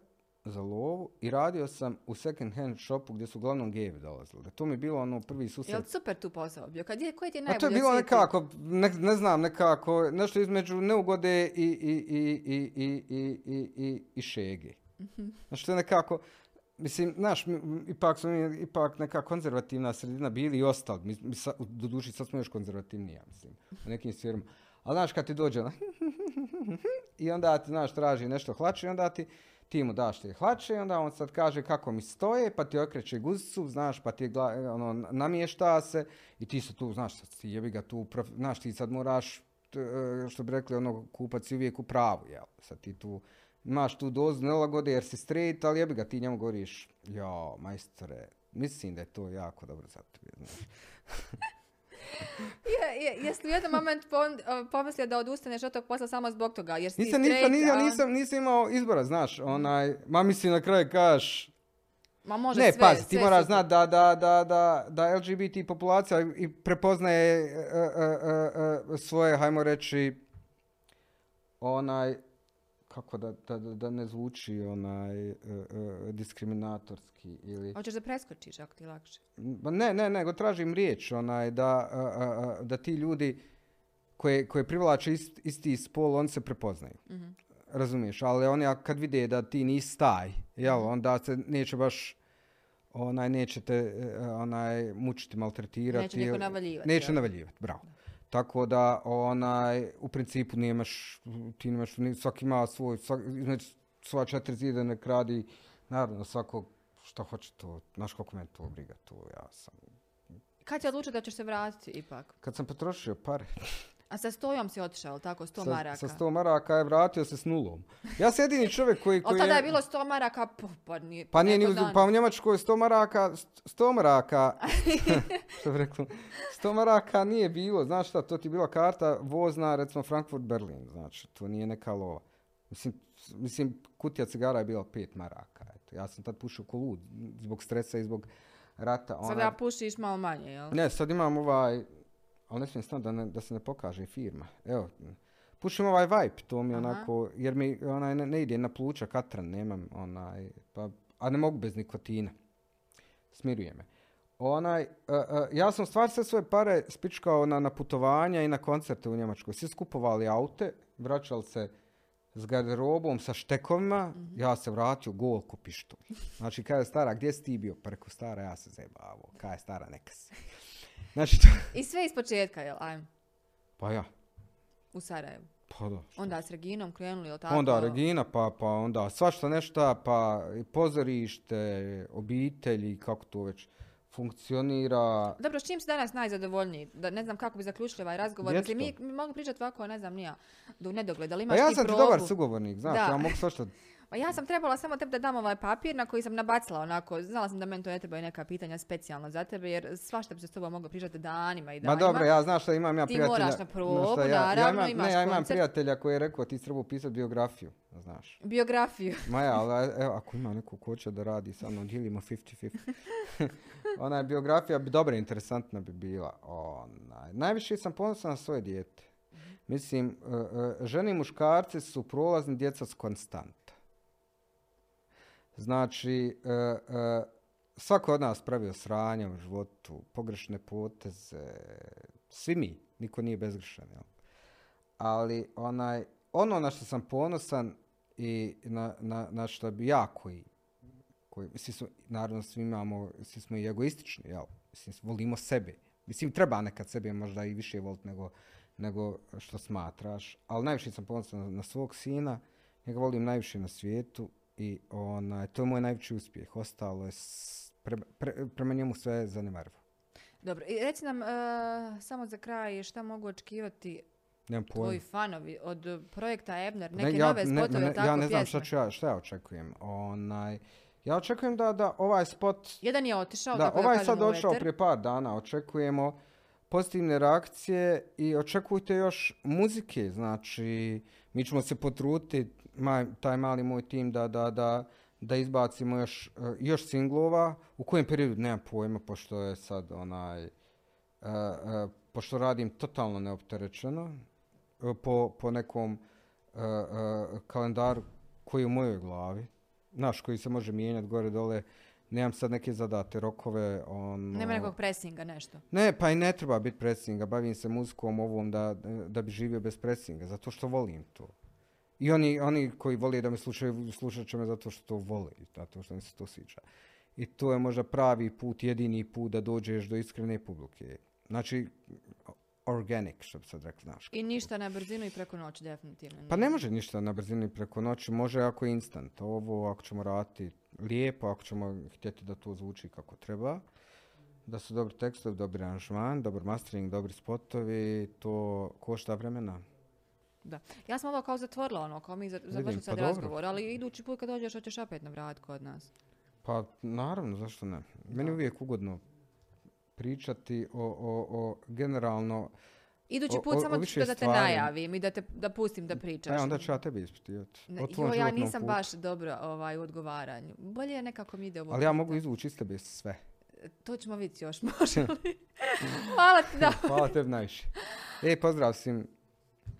za 0.45 0.63
lovu 0.63 1.11
i 1.21 1.31
radio 1.31 1.67
sam 1.67 1.97
u 2.07 2.15
second 2.15 2.55
hand 2.55 2.79
shopu 2.79 3.13
gdje 3.13 3.27
su 3.27 3.39
uglavnom 3.39 3.71
gejevi 3.71 4.01
dolazili. 4.01 4.51
To 4.55 4.67
mi 4.67 4.73
je 4.73 4.77
bilo 4.77 5.01
ono 5.01 5.21
prvi 5.21 5.45
Jel 5.45 5.49
susret. 5.49 5.89
super 5.89 6.17
tu 6.17 6.31
posao 6.31 6.69
bio? 6.69 6.85
Kad 6.85 7.01
je, 7.01 7.13
koji 7.13 7.31
ti 7.31 7.39
je 7.39 7.43
A 7.43 7.45
najbolji 7.45 7.61
to 7.61 7.67
je 7.67 7.81
bilo 7.81 7.93
nekako, 7.95 8.49
ne, 8.59 8.89
ne 8.89 9.17
znam, 9.17 9.41
nekako, 9.41 10.11
nešto 10.11 10.41
između 10.41 10.81
neugode 10.81 11.47
i, 11.47 11.63
i, 11.63 12.05
i, 12.09 12.43
i, 12.47 12.73
i, 12.77 13.03
i, 13.09 13.41
i, 13.47 13.71
i, 13.77 14.03
i 14.15 14.23
šege. 14.23 14.73
Znači 15.49 15.67
to 15.67 15.73
je 15.73 15.77
nekako, 15.77 16.19
mislim, 16.79 17.15
znaš, 17.17 17.45
ipak 17.87 18.19
smo 18.19 18.31
mi 18.31 18.61
ipak 18.61 18.99
neka 18.99 19.23
konzervativna 19.23 19.93
sredina 19.93 20.31
bili 20.31 20.59
i 20.59 20.63
ostali. 20.63 21.01
Mi, 21.05 21.17
mi 21.23 21.35
sa, 21.35 21.53
do 21.59 21.89
duši 21.89 22.13
sad 22.13 22.29
smo 22.29 22.39
još 22.39 22.49
konzervativniji, 22.49 23.15
ja 23.15 23.23
mislim, 23.27 23.57
u 23.87 23.89
nekim 23.89 24.13
stvarima. 24.13 24.45
Ali 24.83 24.95
znaš, 24.95 25.13
kad 25.13 25.27
ti 25.27 25.35
dođe 25.35 25.61
ona, 25.61 25.73
i 27.19 27.31
onda 27.31 27.59
ti, 27.59 27.71
znaš, 27.71 27.95
traži 27.95 28.29
nešto 28.29 28.53
hlače 28.53 28.87
i 28.87 28.91
onda 28.91 29.09
ti, 29.09 29.27
ti 29.71 29.85
mu 29.85 29.93
daš 29.93 30.21
te 30.21 30.33
hlače 30.33 30.75
i 30.75 30.79
onda 30.79 30.99
on 30.99 31.13
sad 31.13 31.33
kaže 31.33 31.63
kako 31.63 31.93
mi 31.93 32.03
stoje, 32.03 32.51
pa 32.55 32.65
ti 32.65 32.79
okreće 32.79 33.19
guzicu, 33.19 33.69
znaš, 33.69 34.03
pa 34.03 34.13
ti 34.13 34.29
gla- 34.29 34.75
ono, 34.75 34.93
namješta 35.11 35.81
se 35.81 36.07
i 36.39 36.47
ti 36.47 36.61
se 36.61 36.75
tu, 36.75 36.93
znaš, 36.93 37.15
sad 37.15 37.29
ti 37.29 37.51
jebi 37.51 37.71
ga 37.71 37.83
tu, 37.83 38.07
znaš, 38.37 38.61
ti 38.61 38.73
sad 38.73 38.93
moraš, 38.93 39.39
e, 39.39 40.29
što 40.29 40.43
bi 40.43 40.53
rekli, 40.53 40.77
ono, 40.77 41.07
kupac 41.13 41.51
je 41.51 41.55
uvijek 41.57 41.79
u 41.79 41.83
pravu, 41.83 42.27
jel? 42.29 42.45
Sad 42.59 42.81
ti 42.81 42.95
tu, 42.95 43.21
imaš 43.65 43.99
tu 43.99 44.11
dozu 44.11 44.43
nelagode 44.43 44.93
jer 44.93 45.05
si 45.05 45.17
straight, 45.17 45.65
ali 45.65 45.79
jebi 45.81 45.95
ga, 45.95 46.05
ti 46.05 46.21
njemu 46.21 46.37
govoriš, 46.37 46.89
jo, 47.07 47.57
majstore, 47.59 48.29
mislim 48.53 48.95
da 48.95 49.01
je 49.01 49.07
to 49.07 49.29
jako 49.29 49.67
dobro 49.67 49.89
za 49.89 50.01
tebe, 50.13 50.33
znaš. 50.37 50.51
Je, 52.67 53.05
je, 53.05 53.17
jesi 53.19 53.47
li 53.47 53.53
u 53.53 53.55
jednom 53.55 53.73
momentu 53.73 54.07
pom- 54.11 54.39
pomislio 54.73 55.07
da 55.07 55.19
odustaneš 55.19 55.63
od 55.63 55.73
tog 55.73 55.85
posla 55.85 56.09
samo 56.09 56.31
zbog 56.31 56.55
toga? 56.55 56.77
Jer 56.77 56.93
si 56.93 57.03
Nisam, 57.03 57.25
straight, 57.25 57.51
nisam, 57.51 57.53
nisam, 57.53 57.79
a- 57.79 57.83
nisam, 57.83 58.13
nisam 58.13 58.39
imao 58.39 58.71
izbora, 58.71 59.05
znaš, 59.05 59.39
onaj, 59.39 59.95
ma 60.07 60.23
mislim 60.23 60.53
na 60.53 60.61
kraju 60.61 60.89
kažeš, 60.93 61.51
Ma 62.25 62.37
može 62.37 62.61
ne, 62.61 62.73
sve, 62.73 62.81
pazi, 62.81 63.09
ti 63.09 63.19
moraš 63.19 63.45
znati 63.45 63.69
da, 63.69 63.87
da, 63.87 64.15
da, 64.15 64.45
da, 64.45 64.87
da 64.89 65.15
LGBT 65.15 65.67
populacija 65.69 66.21
i 66.37 66.49
prepoznaje 66.49 67.35
e, 67.35 67.47
e, 67.47 67.81
e, 68.89 68.95
e, 68.95 68.99
svoje, 68.99 69.37
hajmo 69.37 69.63
reći, 69.63 70.15
onaj, 71.61 72.17
kako 72.95 73.19
da, 73.19 73.33
da, 73.49 73.59
da, 73.59 73.91
ne 73.91 74.07
zvuči 74.07 74.61
onaj 74.61 75.31
e, 75.31 75.35
e, 75.35 76.13
diskriminatorski 76.13 77.39
ili... 77.43 77.73
Hoćeš 77.73 77.95
da 77.95 78.01
preskočiš 78.01 78.59
ako 78.59 78.75
ti 78.75 78.87
lakše. 78.87 79.21
Ma 79.37 79.71
ne, 79.71 79.95
ne, 79.95 80.11
nego 80.11 80.33
tražim 80.33 80.75
riječ, 80.75 81.13
onaj, 81.13 81.51
da, 81.51 81.89
a, 81.93 82.63
da 82.63 82.77
ti 82.77 82.95
ljudi 82.95 83.43
koje, 84.17 84.49
koje 84.49 84.67
privlače 84.67 85.13
ist, 85.13 85.41
isti 85.45 85.77
spol, 85.77 86.17
oni 86.17 86.29
se 86.29 86.41
prepoznaju. 86.41 86.95
Mhm. 87.11 87.31
Razumiješ, 87.73 88.23
ali 88.23 88.47
oni 88.47 88.67
kad 88.83 88.99
vide 88.99 89.27
da 89.27 89.43
ti 89.43 89.65
nisi 89.65 89.99
taj, 89.99 90.33
jel, 90.57 90.87
onda 90.87 91.19
se 91.19 91.37
neće 91.47 91.77
baš 91.77 92.17
onaj, 92.93 93.29
neće 93.29 93.61
te 93.61 93.75
e, 93.75 94.19
onaj, 94.29 94.93
mučiti, 94.95 95.37
maltretirati. 95.37 96.03
Neće 96.03 96.19
niko 96.19 96.39
navaljivati, 96.39 96.89
Neće 96.89 97.13
navaljivati, 97.13 97.57
bravo. 97.61 97.81
Tako 98.31 98.67
da, 98.67 99.03
onaj, 99.05 99.93
u 100.01 100.09
principu 100.09 100.57
nemaš, 100.57 101.23
ti 101.59 101.71
nemaš, 101.71 101.95
svaki 102.21 102.45
ima 102.45 102.67
svoj, 102.67 102.99
svak, 102.99 103.21
između 103.27 103.67
svoja 104.03 104.25
četiri 104.25 104.57
zida 104.57 104.83
nek 104.83 105.07
radi, 105.07 105.47
naravno, 105.89 106.25
svako 106.25 106.65
što 107.03 107.25
hoće 107.25 107.53
to, 107.57 107.81
znaš 107.95 108.13
koliko 108.13 108.37
me 108.37 108.47
to 108.47 108.69
briga, 108.69 108.95
to 109.05 109.15
ja 109.37 109.49
sam. 109.51 109.75
Kad 110.65 110.81
si 110.81 110.89
odlučio 110.89 111.13
da 111.13 111.21
ćeš 111.21 111.35
se 111.35 111.45
vratiti 111.45 111.91
ipak? 111.91 112.35
Kad 112.41 112.57
sam 112.57 112.67
potrošio 112.67 113.15
pare, 113.15 113.47
A 114.11 114.19
sa 114.19 114.31
stojom 114.31 114.69
si 114.69 114.81
otišao, 114.81 115.19
tako, 115.19 115.47
100 115.47 115.65
sa, 115.65 115.71
maraka? 115.71 115.97
sa 115.97 116.09
100 116.09 116.31
maraka 116.31 116.75
je 116.75 116.85
vratio 116.85 117.25
se 117.25 117.37
s 117.37 117.45
nulom. 117.45 117.85
Ja 118.19 118.31
sam 118.31 118.43
jedini 118.43 118.69
čovjek 118.69 119.03
koji... 119.03 119.23
Koji 119.23 119.39
tada 119.39 119.55
je 119.55 119.63
bilo 119.63 119.79
100 119.79 120.07
maraka, 120.07 120.47
pa, 120.47 120.69
pa 120.85 120.99
nije... 120.99 121.27
Pa 121.27 121.43
nije 121.43 121.59
ni 121.59 121.67
pa 121.95 122.05
u 122.05 122.11
Njemačkoj 122.11 122.57
100 122.57 122.77
maraka, 122.77 123.31
100 123.65 123.93
maraka, 123.93 124.57
što 125.61 125.73
bi 125.73 125.79
rekli, 125.79 126.07
100 126.63 126.73
maraka 126.73 127.25
nije 127.25 127.49
bilo, 127.49 127.85
znaš 127.85 128.09
šta, 128.09 128.23
to 128.23 128.39
ti 128.39 128.49
je 128.49 128.51
bila 128.51 128.71
karta 128.71 129.19
vozna, 129.21 129.77
recimo 129.77 130.05
Frankfurt-Berlin, 130.05 130.93
znači, 130.93 131.29
to 131.29 131.49
nije 131.49 131.67
neka 131.67 131.93
lova. 131.93 132.21
Mislim, 132.71 132.95
mislim, 133.35 133.83
kutija 133.97 134.27
cigara 134.27 134.59
je 134.59 134.65
bila 134.65 134.85
5 134.85 135.17
maraka, 135.17 135.65
eto, 135.75 135.97
ja 135.97 136.09
sam 136.09 136.25
tad 136.25 136.37
pušio 136.37 136.65
ko 136.65 136.77
lud, 136.77 136.99
zbog 137.41 137.63
stresa 137.63 137.99
i 137.99 138.05
zbog 138.05 138.27
rata. 138.77 139.19
Sada 139.23 139.43
onaj- 139.43 139.59
pušiš 139.59 139.99
malo 139.99 140.17
manje, 140.17 140.53
jel? 140.53 140.71
ne, 140.73 140.91
sad 140.91 141.11
imam 141.11 141.37
ovaj, 141.37 141.85
ali 142.51 142.61
ne 142.61 142.67
smijem 142.67 143.03
da, 143.03 143.13
ne, 143.13 143.27
da 143.27 143.41
se 143.41 143.55
ne 143.55 143.61
pokaže 143.61 144.07
firma. 144.07 144.47
Evo, 144.65 144.91
pušim 145.59 145.87
ovaj 145.87 146.07
Vibe, 146.07 146.43
to 146.47 146.63
mi 146.63 146.75
Aha. 146.75 146.79
onako, 146.79 147.29
jer 147.37 147.55
mi 147.55 147.79
onaj, 147.85 148.15
ne, 148.15 148.27
ne 148.27 148.43
ide 148.43 148.59
na 148.59 148.69
pluća 148.69 149.07
katran, 149.07 149.45
nemam 149.45 149.89
onaj, 149.93 150.51
pa, 150.73 150.89
a 151.19 151.31
ne 151.31 151.39
mogu 151.39 151.59
bez 151.59 151.77
nikotina. 151.77 152.31
Smiruje 153.33 153.75
me. 153.75 153.85
Onaj, 154.39 154.83
e, 154.83 154.89
e, 155.09 155.49
ja 155.53 155.73
sam 155.73 155.87
stvar 155.87 156.11
sve 156.11 156.25
svoje 156.25 156.51
pare 156.51 156.83
spičkao 156.89 157.47
na, 157.47 157.61
na 157.61 157.71
putovanja 157.71 158.43
i 158.43 158.49
na 158.49 158.59
koncerte 158.59 159.09
u 159.09 159.17
Njemačkoj. 159.17 159.55
Svi 159.55 159.69
skupovali 159.69 160.29
aute, 160.29 160.73
vraćali 160.99 161.43
se 161.43 161.69
s 162.35 162.47
garderobom, 162.47 163.19
sa 163.19 163.35
štekovima, 163.35 164.13
ja 164.37 164.57
se 164.57 164.71
vratio 164.71 165.13
gol 165.13 165.41
ko 165.41 165.57
pištolj. 165.57 166.01
Znači, 166.37 166.63
kada 166.63 166.79
je 166.79 166.85
stara, 166.85 167.15
gdje 167.15 167.33
si 167.33 167.45
ti 167.45 167.59
bio? 167.59 167.77
Pa 167.83 167.91
rekao, 167.91 168.09
stara, 168.09 168.43
ja 168.43 168.57
se 168.57 168.71
zajebavao. 168.71 169.31
Kada 169.37 169.53
je 169.53 169.59
stara, 169.59 169.87
neka 169.91 170.13
si. 170.13 170.35
Znači, 171.13 171.39
to... 171.41 171.49
I 171.79 171.85
sve 171.85 172.05
iz 172.05 172.15
početka, 172.15 172.63
jel? 172.63 172.77
Ajmo, 172.81 173.05
Pa 173.77 173.93
ja, 173.93 174.05
u 174.93 175.01
Sarajevu. 175.01 175.45
pa 175.79 175.89
da. 175.89 176.03
šta. 176.11 176.23
Onda 176.23 176.43
s 176.43 176.51
Reginom 176.51 176.93
krenuli, 176.93 177.29
jel 177.29 177.39
tako? 177.39 177.55
Onda 177.55 177.81
Regina, 177.81 178.25
pa, 178.25 178.51
pa 178.61 178.67
onda 178.67 179.11
svašta 179.11 179.49
nešta, 179.49 179.95
pa 180.05 180.43
pozorište, 180.73 182.07
obitelji, 182.13 183.01
kako 183.01 183.25
to 183.25 183.43
već 183.43 183.69
funkcionira. 184.13 185.35
Dobro, 185.39 185.61
s 185.61 185.67
čim 185.67 185.81
si 185.81 185.87
danas 185.87 186.13
najzadovoljniji? 186.13 186.89
Da, 186.95 187.11
ne 187.11 187.25
znam 187.25 187.37
kako 187.37 187.59
bi 187.59 187.65
zaključili 187.65 188.03
ovaj 188.03 188.17
razgovor. 188.17 188.55
Mislim, 188.55 188.79
mi, 188.79 188.95
mi 188.99 189.13
mogu 189.13 189.33
pričati 189.33 189.63
ovako, 189.63 189.87
ne 189.87 189.99
znam, 189.99 190.15
nija, 190.15 190.37
do 190.79 190.93
nedogled, 190.93 191.33
ali 191.33 191.47
Pa 191.47 191.55
imaš 191.55 191.59
ja 191.59 191.69
ti 191.69 191.75
sam 191.75 191.87
ti 191.87 191.93
dobar 191.97 192.21
sugovornik, 192.29 192.79
znaš, 192.79 192.95
Da. 192.95 193.01
ja 193.01 193.17
mogu 193.17 193.37
svašta. 193.37 193.67
Pa 194.11 194.17
ja 194.17 194.33
sam 194.33 194.47
trebala 194.47 194.77
samo 194.77 194.97
tebi 194.97 195.11
da 195.11 195.19
dam 195.19 195.37
ovaj 195.37 195.57
papir 195.57 195.97
na 195.97 196.07
koji 196.07 196.23
sam 196.23 196.35
nabacila 196.35 196.81
onako, 196.81 197.23
znala 197.23 197.49
sam 197.49 197.59
da 197.59 197.67
meni 197.67 197.83
to 197.83 197.91
ne 197.91 197.99
trebaju 197.99 198.23
neka 198.23 198.45
pitanja 198.45 198.79
specijalno 198.79 199.31
za 199.31 199.45
tebe, 199.45 199.71
jer 199.71 199.97
svašta 199.99 200.35
bi 200.35 200.41
se 200.41 200.47
s 200.47 200.51
tobom 200.51 200.73
moglo 200.73 200.89
pričati 200.89 201.19
danima 201.19 201.75
i 201.75 201.81
Ma 201.81 201.87
danima. 201.87 202.07
dobro, 202.07 202.25
ja 202.25 202.43
znaš 202.43 202.63
šta 202.63 202.75
imam 202.75 202.99
ja 202.99 203.07
Ti 203.07 203.15
prijatelja. 203.15 203.39
moraš 203.39 203.59
na 203.59 203.65
probu, 203.65 204.07
šta, 204.13 204.25
ja, 204.25 204.35
ja 204.35 204.41
naravno, 204.47 204.81
imam, 204.81 204.91
imaš 204.91 205.07
ne, 205.07 205.13
ja 205.13 205.23
imam 205.23 205.35
koncert. 205.35 205.49
prijatelja 205.55 205.97
koji 205.97 206.13
je 206.15 206.19
rekao 206.19 206.45
ti 206.45 206.59
si 206.59 206.65
trebao 206.65 206.83
pisati 206.83 207.15
biografiju, 207.15 207.71
znaš. 208.03 208.41
Biografiju. 208.45 209.15
Ma 209.29 209.43
ja, 209.43 209.61
ali 209.61 209.93
evo, 209.99 210.15
ako 210.15 210.37
ima 210.37 210.55
neko 210.55 210.77
ko 210.77 210.97
će 210.97 211.11
da 211.11 211.23
radi 211.23 211.53
sa 211.53 211.71
mnom, 211.71 211.87
dijelimo 211.87 212.21
50-50. 212.21 212.71
Ona 213.99 214.17
je 214.17 214.25
biografija 214.25 214.79
bi 214.79 214.91
dobra, 214.91 215.17
interesantna 215.17 215.81
bi 215.81 215.93
bila. 215.93 216.39
Onaj. 216.43 217.33
Najviše 217.33 217.77
sam 217.77 217.93
ponosan 217.93 218.31
na 218.31 218.37
svoje 218.37 218.61
dijete. 218.61 219.03
Mislim, 219.67 220.17
e, 220.27 220.37
e, 220.83 220.87
žene 220.87 221.11
i 221.11 221.15
muškarci 221.15 221.81
su 221.81 222.03
prolazni 222.03 222.57
djeca 222.57 222.87
s 222.87 222.95
konstanta. 222.95 223.60
Znači, 225.61 226.41
e, 226.45 226.51
e, 226.53 227.23
svako 227.77 228.15
od 228.15 228.21
nas 228.21 228.43
pravio 228.43 228.73
sranje 228.73 229.29
u 229.29 229.37
životu, 229.37 230.05
pogrešne 230.13 230.59
poteze, 230.59 231.47
svi 232.29 232.55
mi, 232.55 232.81
niko 232.99 233.23
nije 233.23 233.37
bezgrešan. 233.37 233.89
Jel? 233.91 234.03
Ali 234.99 235.53
onaj, 235.57 236.05
ono 236.33 236.61
na 236.61 236.71
što 236.71 236.85
sam 236.85 237.01
ponosan 237.01 237.75
i 238.17 238.57
na, 238.65 238.95
na, 239.01 239.29
na 239.31 239.47
što 239.47 239.71
bi 239.71 239.87
ja 239.87 240.07
koji, 240.07 240.45
koji 241.29 241.51
svi 241.55 241.73
smo, 241.73 241.89
naravno 242.09 242.43
svi 242.43 242.63
imamo, 242.63 243.11
svi 243.23 243.41
smo 243.41 243.57
i 243.57 243.67
egoistični, 243.67 244.31
jel? 244.31 244.45
Mislim, 244.73 244.95
volimo 245.03 245.37
sebe. 245.37 245.75
Mislim, 246.07 246.33
treba 246.33 246.61
nekad 246.61 246.89
sebe 246.89 247.13
možda 247.13 247.45
i 247.45 247.55
više 247.55 247.81
voliti 247.81 248.09
nego, 248.09 248.31
nego 248.77 249.19
što 249.39 249.59
smatraš. 249.59 250.39
Ali 250.47 250.65
najviše 250.65 250.91
sam 250.91 251.05
ponosan 251.07 251.41
na, 251.41 251.51
na 251.51 251.63
svog 251.63 251.95
sina, 251.95 252.41
njega 252.87 253.01
volim 253.01 253.25
najviše 253.25 253.59
na 253.59 253.69
svijetu 253.69 254.31
i 254.57 254.81
onaj, 254.91 255.47
to 255.47 255.63
je 255.63 255.67
moj 255.67 255.81
najveći 255.81 256.15
uspjeh. 256.15 256.57
Ostalo 256.57 257.05
je 257.05 257.13
s- 257.13 257.73
pre, 257.83 257.97
pre- 258.19 258.49
prema 258.49 258.75
njemu 258.75 258.95
sve 258.95 259.27
zanemarivo. 259.27 259.77
Dobro, 260.43 260.65
i 260.67 260.75
reci 260.77 261.05
nam 261.05 261.23
e, 261.23 261.27
samo 262.01 262.27
za 262.27 262.37
kraj 262.37 262.83
šta 262.83 263.03
mogu 263.03 263.29
očekivati 263.29 264.03
Nemam 264.49 264.65
tvoji 264.65 265.01
fanovi 265.01 265.59
od 265.63 265.87
projekta 266.11 266.59
Ebner, 266.59 266.93
Ne, 266.93 267.05
neke 267.05 267.17
ja, 267.17 267.27
nove 267.27 267.45
ne- 267.45 267.57
spotove, 267.59 267.81
ne- 267.81 267.95
tako 267.95 268.07
ja 268.07 268.17
ne 268.17 268.27
znam 268.27 268.41
pjesme? 268.41 268.47
šta, 268.51 268.61
ću 268.61 268.77
ja, 268.77 268.91
šta 268.91 269.09
ja 269.09 269.17
očekujem. 269.17 269.75
Onaj, 269.81 270.59
ja 271.05 271.17
očekujem 271.17 271.57
da, 271.57 271.73
da 271.73 271.95
ovaj 271.99 272.25
spot 272.27 272.69
Jedan 272.83 273.07
je 273.07 273.17
otišao, 273.17 273.57
Da, 273.57 273.65
tako 273.65 273.79
ovaj 273.79 273.99
da 273.99 274.05
sad 274.05 274.19
eter. 274.49 274.61
prije 274.61 274.77
par 274.77 274.99
dana, 274.99 275.37
očekujemo 275.37 276.21
pozitivne 276.71 277.19
reakcije 277.19 278.05
i 278.17 278.37
očekujte 278.37 278.95
još 278.95 279.41
muzike, 279.45 280.11
znači 280.11 281.01
mi 281.33 281.45
ćemo 281.45 281.63
se 281.63 281.75
potruditi, 281.75 282.47
maj, 282.77 283.07
taj 283.21 283.37
mali 283.37 283.63
moj 283.63 283.89
tim 283.89 284.13
da, 284.13 284.29
da, 284.29 284.51
da, 284.51 284.85
da 285.21 285.37
izbacimo 285.37 285.99
još, 285.99 286.27
eh, 286.27 286.57
još 286.61 286.87
singlova, 286.87 287.55
u 287.77 287.85
kojem 287.85 288.07
periodu 288.07 288.41
nemam 288.41 288.61
pojma, 288.71 288.99
pošto 288.99 289.41
je 289.41 289.57
sad 289.57 289.93
onaj, 289.93 290.45
eh, 290.45 290.51
eh, 291.23 291.89
pošto 292.13 292.39
radim 292.39 292.71
totalno 292.71 293.21
neopterećeno, 293.21 294.19
po, 295.03 295.37
po 295.41 295.51
nekom 295.51 295.99
kalendaru 297.47 298.03
koji 298.45 298.63
je 298.63 298.67
u 298.67 298.69
mojoj 298.69 298.99
glavi, 298.99 299.47
naš 299.93 300.21
koji 300.21 300.39
se 300.39 300.49
može 300.49 300.73
mijenjati 300.73 301.07
gore 301.07 301.31
dole, 301.31 301.63
nemam 302.11 302.33
sad 302.33 302.51
neke 302.51 302.73
zadate 302.73 303.21
rokove. 303.21 303.85
Ono... 303.87 304.39
Nema 304.39 304.53
nekog 304.53 304.77
presinga, 304.77 305.25
nešto. 305.25 305.61
Ne, 305.71 305.99
pa 305.99 306.11
i 306.11 306.15
ne 306.15 306.33
treba 306.33 306.59
biti 306.59 306.79
presinga, 306.79 307.27
bavim 307.27 307.55
se 307.55 307.69
muzikom 307.69 308.21
ovom 308.21 308.51
da, 308.51 308.75
da 309.09 309.23
bi 309.23 309.31
živio 309.31 309.61
bez 309.61 309.77
presinga, 309.77 310.27
zato 310.27 310.51
što 310.51 310.69
volim 310.69 311.05
to. 311.13 311.29
I 311.99 312.13
oni, 312.13 312.41
oni 312.41 312.71
koji 312.79 312.97
vole 312.97 313.21
da 313.21 313.31
me 313.31 313.37
slušaju, 313.37 313.93
slušat 313.93 314.27
će 314.27 314.37
me 314.37 314.47
zato 314.47 314.71
što 314.71 314.87
to 314.87 314.97
vole, 314.97 315.33
zato 315.57 315.83
što 315.83 315.95
mi 315.95 316.01
se 316.01 316.15
to 316.15 316.27
sviđa. 316.27 316.61
I 317.17 317.27
to 317.27 317.53
je 317.53 317.59
možda 317.59 317.83
pravi 317.83 318.31
put, 318.31 318.63
jedini 318.63 319.05
put 319.05 319.33
da 319.33 319.41
dođeš 319.41 319.89
do 319.89 319.97
iskrene 319.97 320.39
publike. 320.39 320.97
Znači, 321.29 321.69
organic, 322.67 323.17
što 323.21 323.39
bi 323.39 323.47
sad 323.47 323.65
rekli, 323.65 323.83
znaš. 323.83 324.09
I 324.13 324.23
ništa 324.23 324.59
na 324.59 324.71
brzinu 324.71 325.05
i 325.05 325.11
preko 325.11 325.37
noći, 325.37 325.65
definitivno. 325.65 326.29
Pa 326.29 326.37
ne 326.37 326.51
može 326.51 326.71
ništa 326.71 327.01
na 327.01 327.13
brzinu 327.13 327.45
i 327.45 327.49
preko 327.49 327.81
noći, 327.81 328.13
može 328.13 328.41
ako 328.41 328.67
je 328.67 328.73
instant. 328.73 329.21
Ovo, 329.21 329.71
ako 329.71 329.83
ćemo 329.83 330.03
raditi 330.03 330.51
lijepo, 330.81 331.27
ako 331.27 331.43
ćemo 331.43 331.77
htjeti 331.95 332.25
da 332.25 332.35
to 332.35 332.55
zvuči 332.55 332.89
kako 332.89 333.17
treba, 333.17 333.61
da 334.47 334.59
su 334.59 334.75
dobri 334.75 334.99
tekstovi, 334.99 335.37
dobri 335.37 335.65
aranžman, 335.65 336.23
dobar 336.23 336.45
mastering, 336.45 336.91
dobri 336.91 337.13
spotovi, 337.13 338.11
to 338.19 338.71
košta 338.81 339.15
vremena. 339.15 339.61
Da. 340.45 340.61
Ja 340.89 340.99
sam 340.99 341.15
ovo 341.15 341.23
kao 341.23 341.39
zatvorila 341.39 341.81
ono, 341.81 342.01
kao 342.01 342.17
mi 342.17 342.31
završili 342.31 342.83
sad 342.83 342.97
pa 342.99 343.03
razgovor, 343.03 343.45
ali 343.45 343.75
idući 343.75 344.03
put 344.03 344.21
kad 344.21 344.29
dođeš 344.29 344.53
hoćeš 344.53 344.79
opet 344.79 345.03
navratiti 345.03 345.47
kod 345.47 345.63
nas. 345.63 345.93
Pa 346.43 346.65
naravno, 346.83 347.37
zašto 347.37 347.67
ne? 347.67 347.83
Meni 348.09 348.31
je 348.31 348.35
uvijek 348.35 348.63
ugodno 348.63 348.99
pričati 349.95 350.67
o, 350.73 350.83
o, 350.83 351.27
o 351.31 351.57
generalno... 351.67 352.51
Idući 353.11 353.37
put 353.45 353.57
o- 353.57 353.61
samo 353.61 353.85
ću 353.85 354.01
da 354.01 354.15
te 354.15 354.27
najavim 354.27 354.95
i 354.95 355.01
da, 355.01 355.11
te, 355.11 355.23
da 355.29 355.49
pustim 355.49 355.87
da 355.87 355.97
pričaš. 355.97 356.37
Pa 356.37 356.43
onda 356.43 356.59
ću 356.59 356.73
ja 356.73 356.79
tebi 356.79 357.07
jo, 357.29 357.45
ja 358.15 358.31
nisam 358.31 358.61
putu. 358.63 358.67
baš 358.67 358.93
dobro 358.93 359.39
ovaj, 359.43 359.77
u 359.77 359.83
odgovaranju. 359.83 360.55
Bolje 360.59 360.93
je 360.93 361.03
nekako 361.03 361.37
mi 361.37 361.47
ide 361.47 361.61
ovo. 361.61 361.73
Ali 361.73 361.85
ja 361.85 361.93
mogu 361.93 362.15
izvući 362.15 362.47
iz 362.47 362.57
tebe 362.57 362.79
sve. 362.79 363.17
To 363.85 363.97
ćemo 363.97 364.17
vidjeti 364.17 364.45
još, 364.45 364.63
može 364.81 365.01
li? 365.01 365.39
Hvala 366.15 366.43
ti 366.43 366.59
da. 366.61 366.71
Hvala 366.89 367.09
tebi 367.09 367.29
najviše. 367.29 367.67
E, 368.23 368.37
pozdrav 368.37 368.73
svim. 368.73 369.07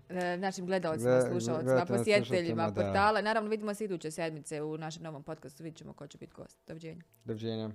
E, 0.09 0.37
našim 0.37 0.67
gledalcima, 0.67 1.11
Gle- 1.11 1.31
slušalcima, 1.31 1.87
posjetiteljima 1.87 2.73
portala. 2.75 3.21
Naravno, 3.21 3.51
vidimo 3.51 3.75
se 3.75 3.85
iduće 3.85 4.11
sedmice 4.11 4.63
u 4.63 4.79
našem 4.79 5.03
novom 5.03 5.23
podcastu. 5.23 5.63
Vidjet 5.63 5.79
ćemo 5.79 5.93
ko 5.93 6.07
će 6.07 6.19
biti 6.19 6.33
gost. 6.37 6.59
Doviđenja. 6.67 7.03
Doviđenja. 7.25 7.71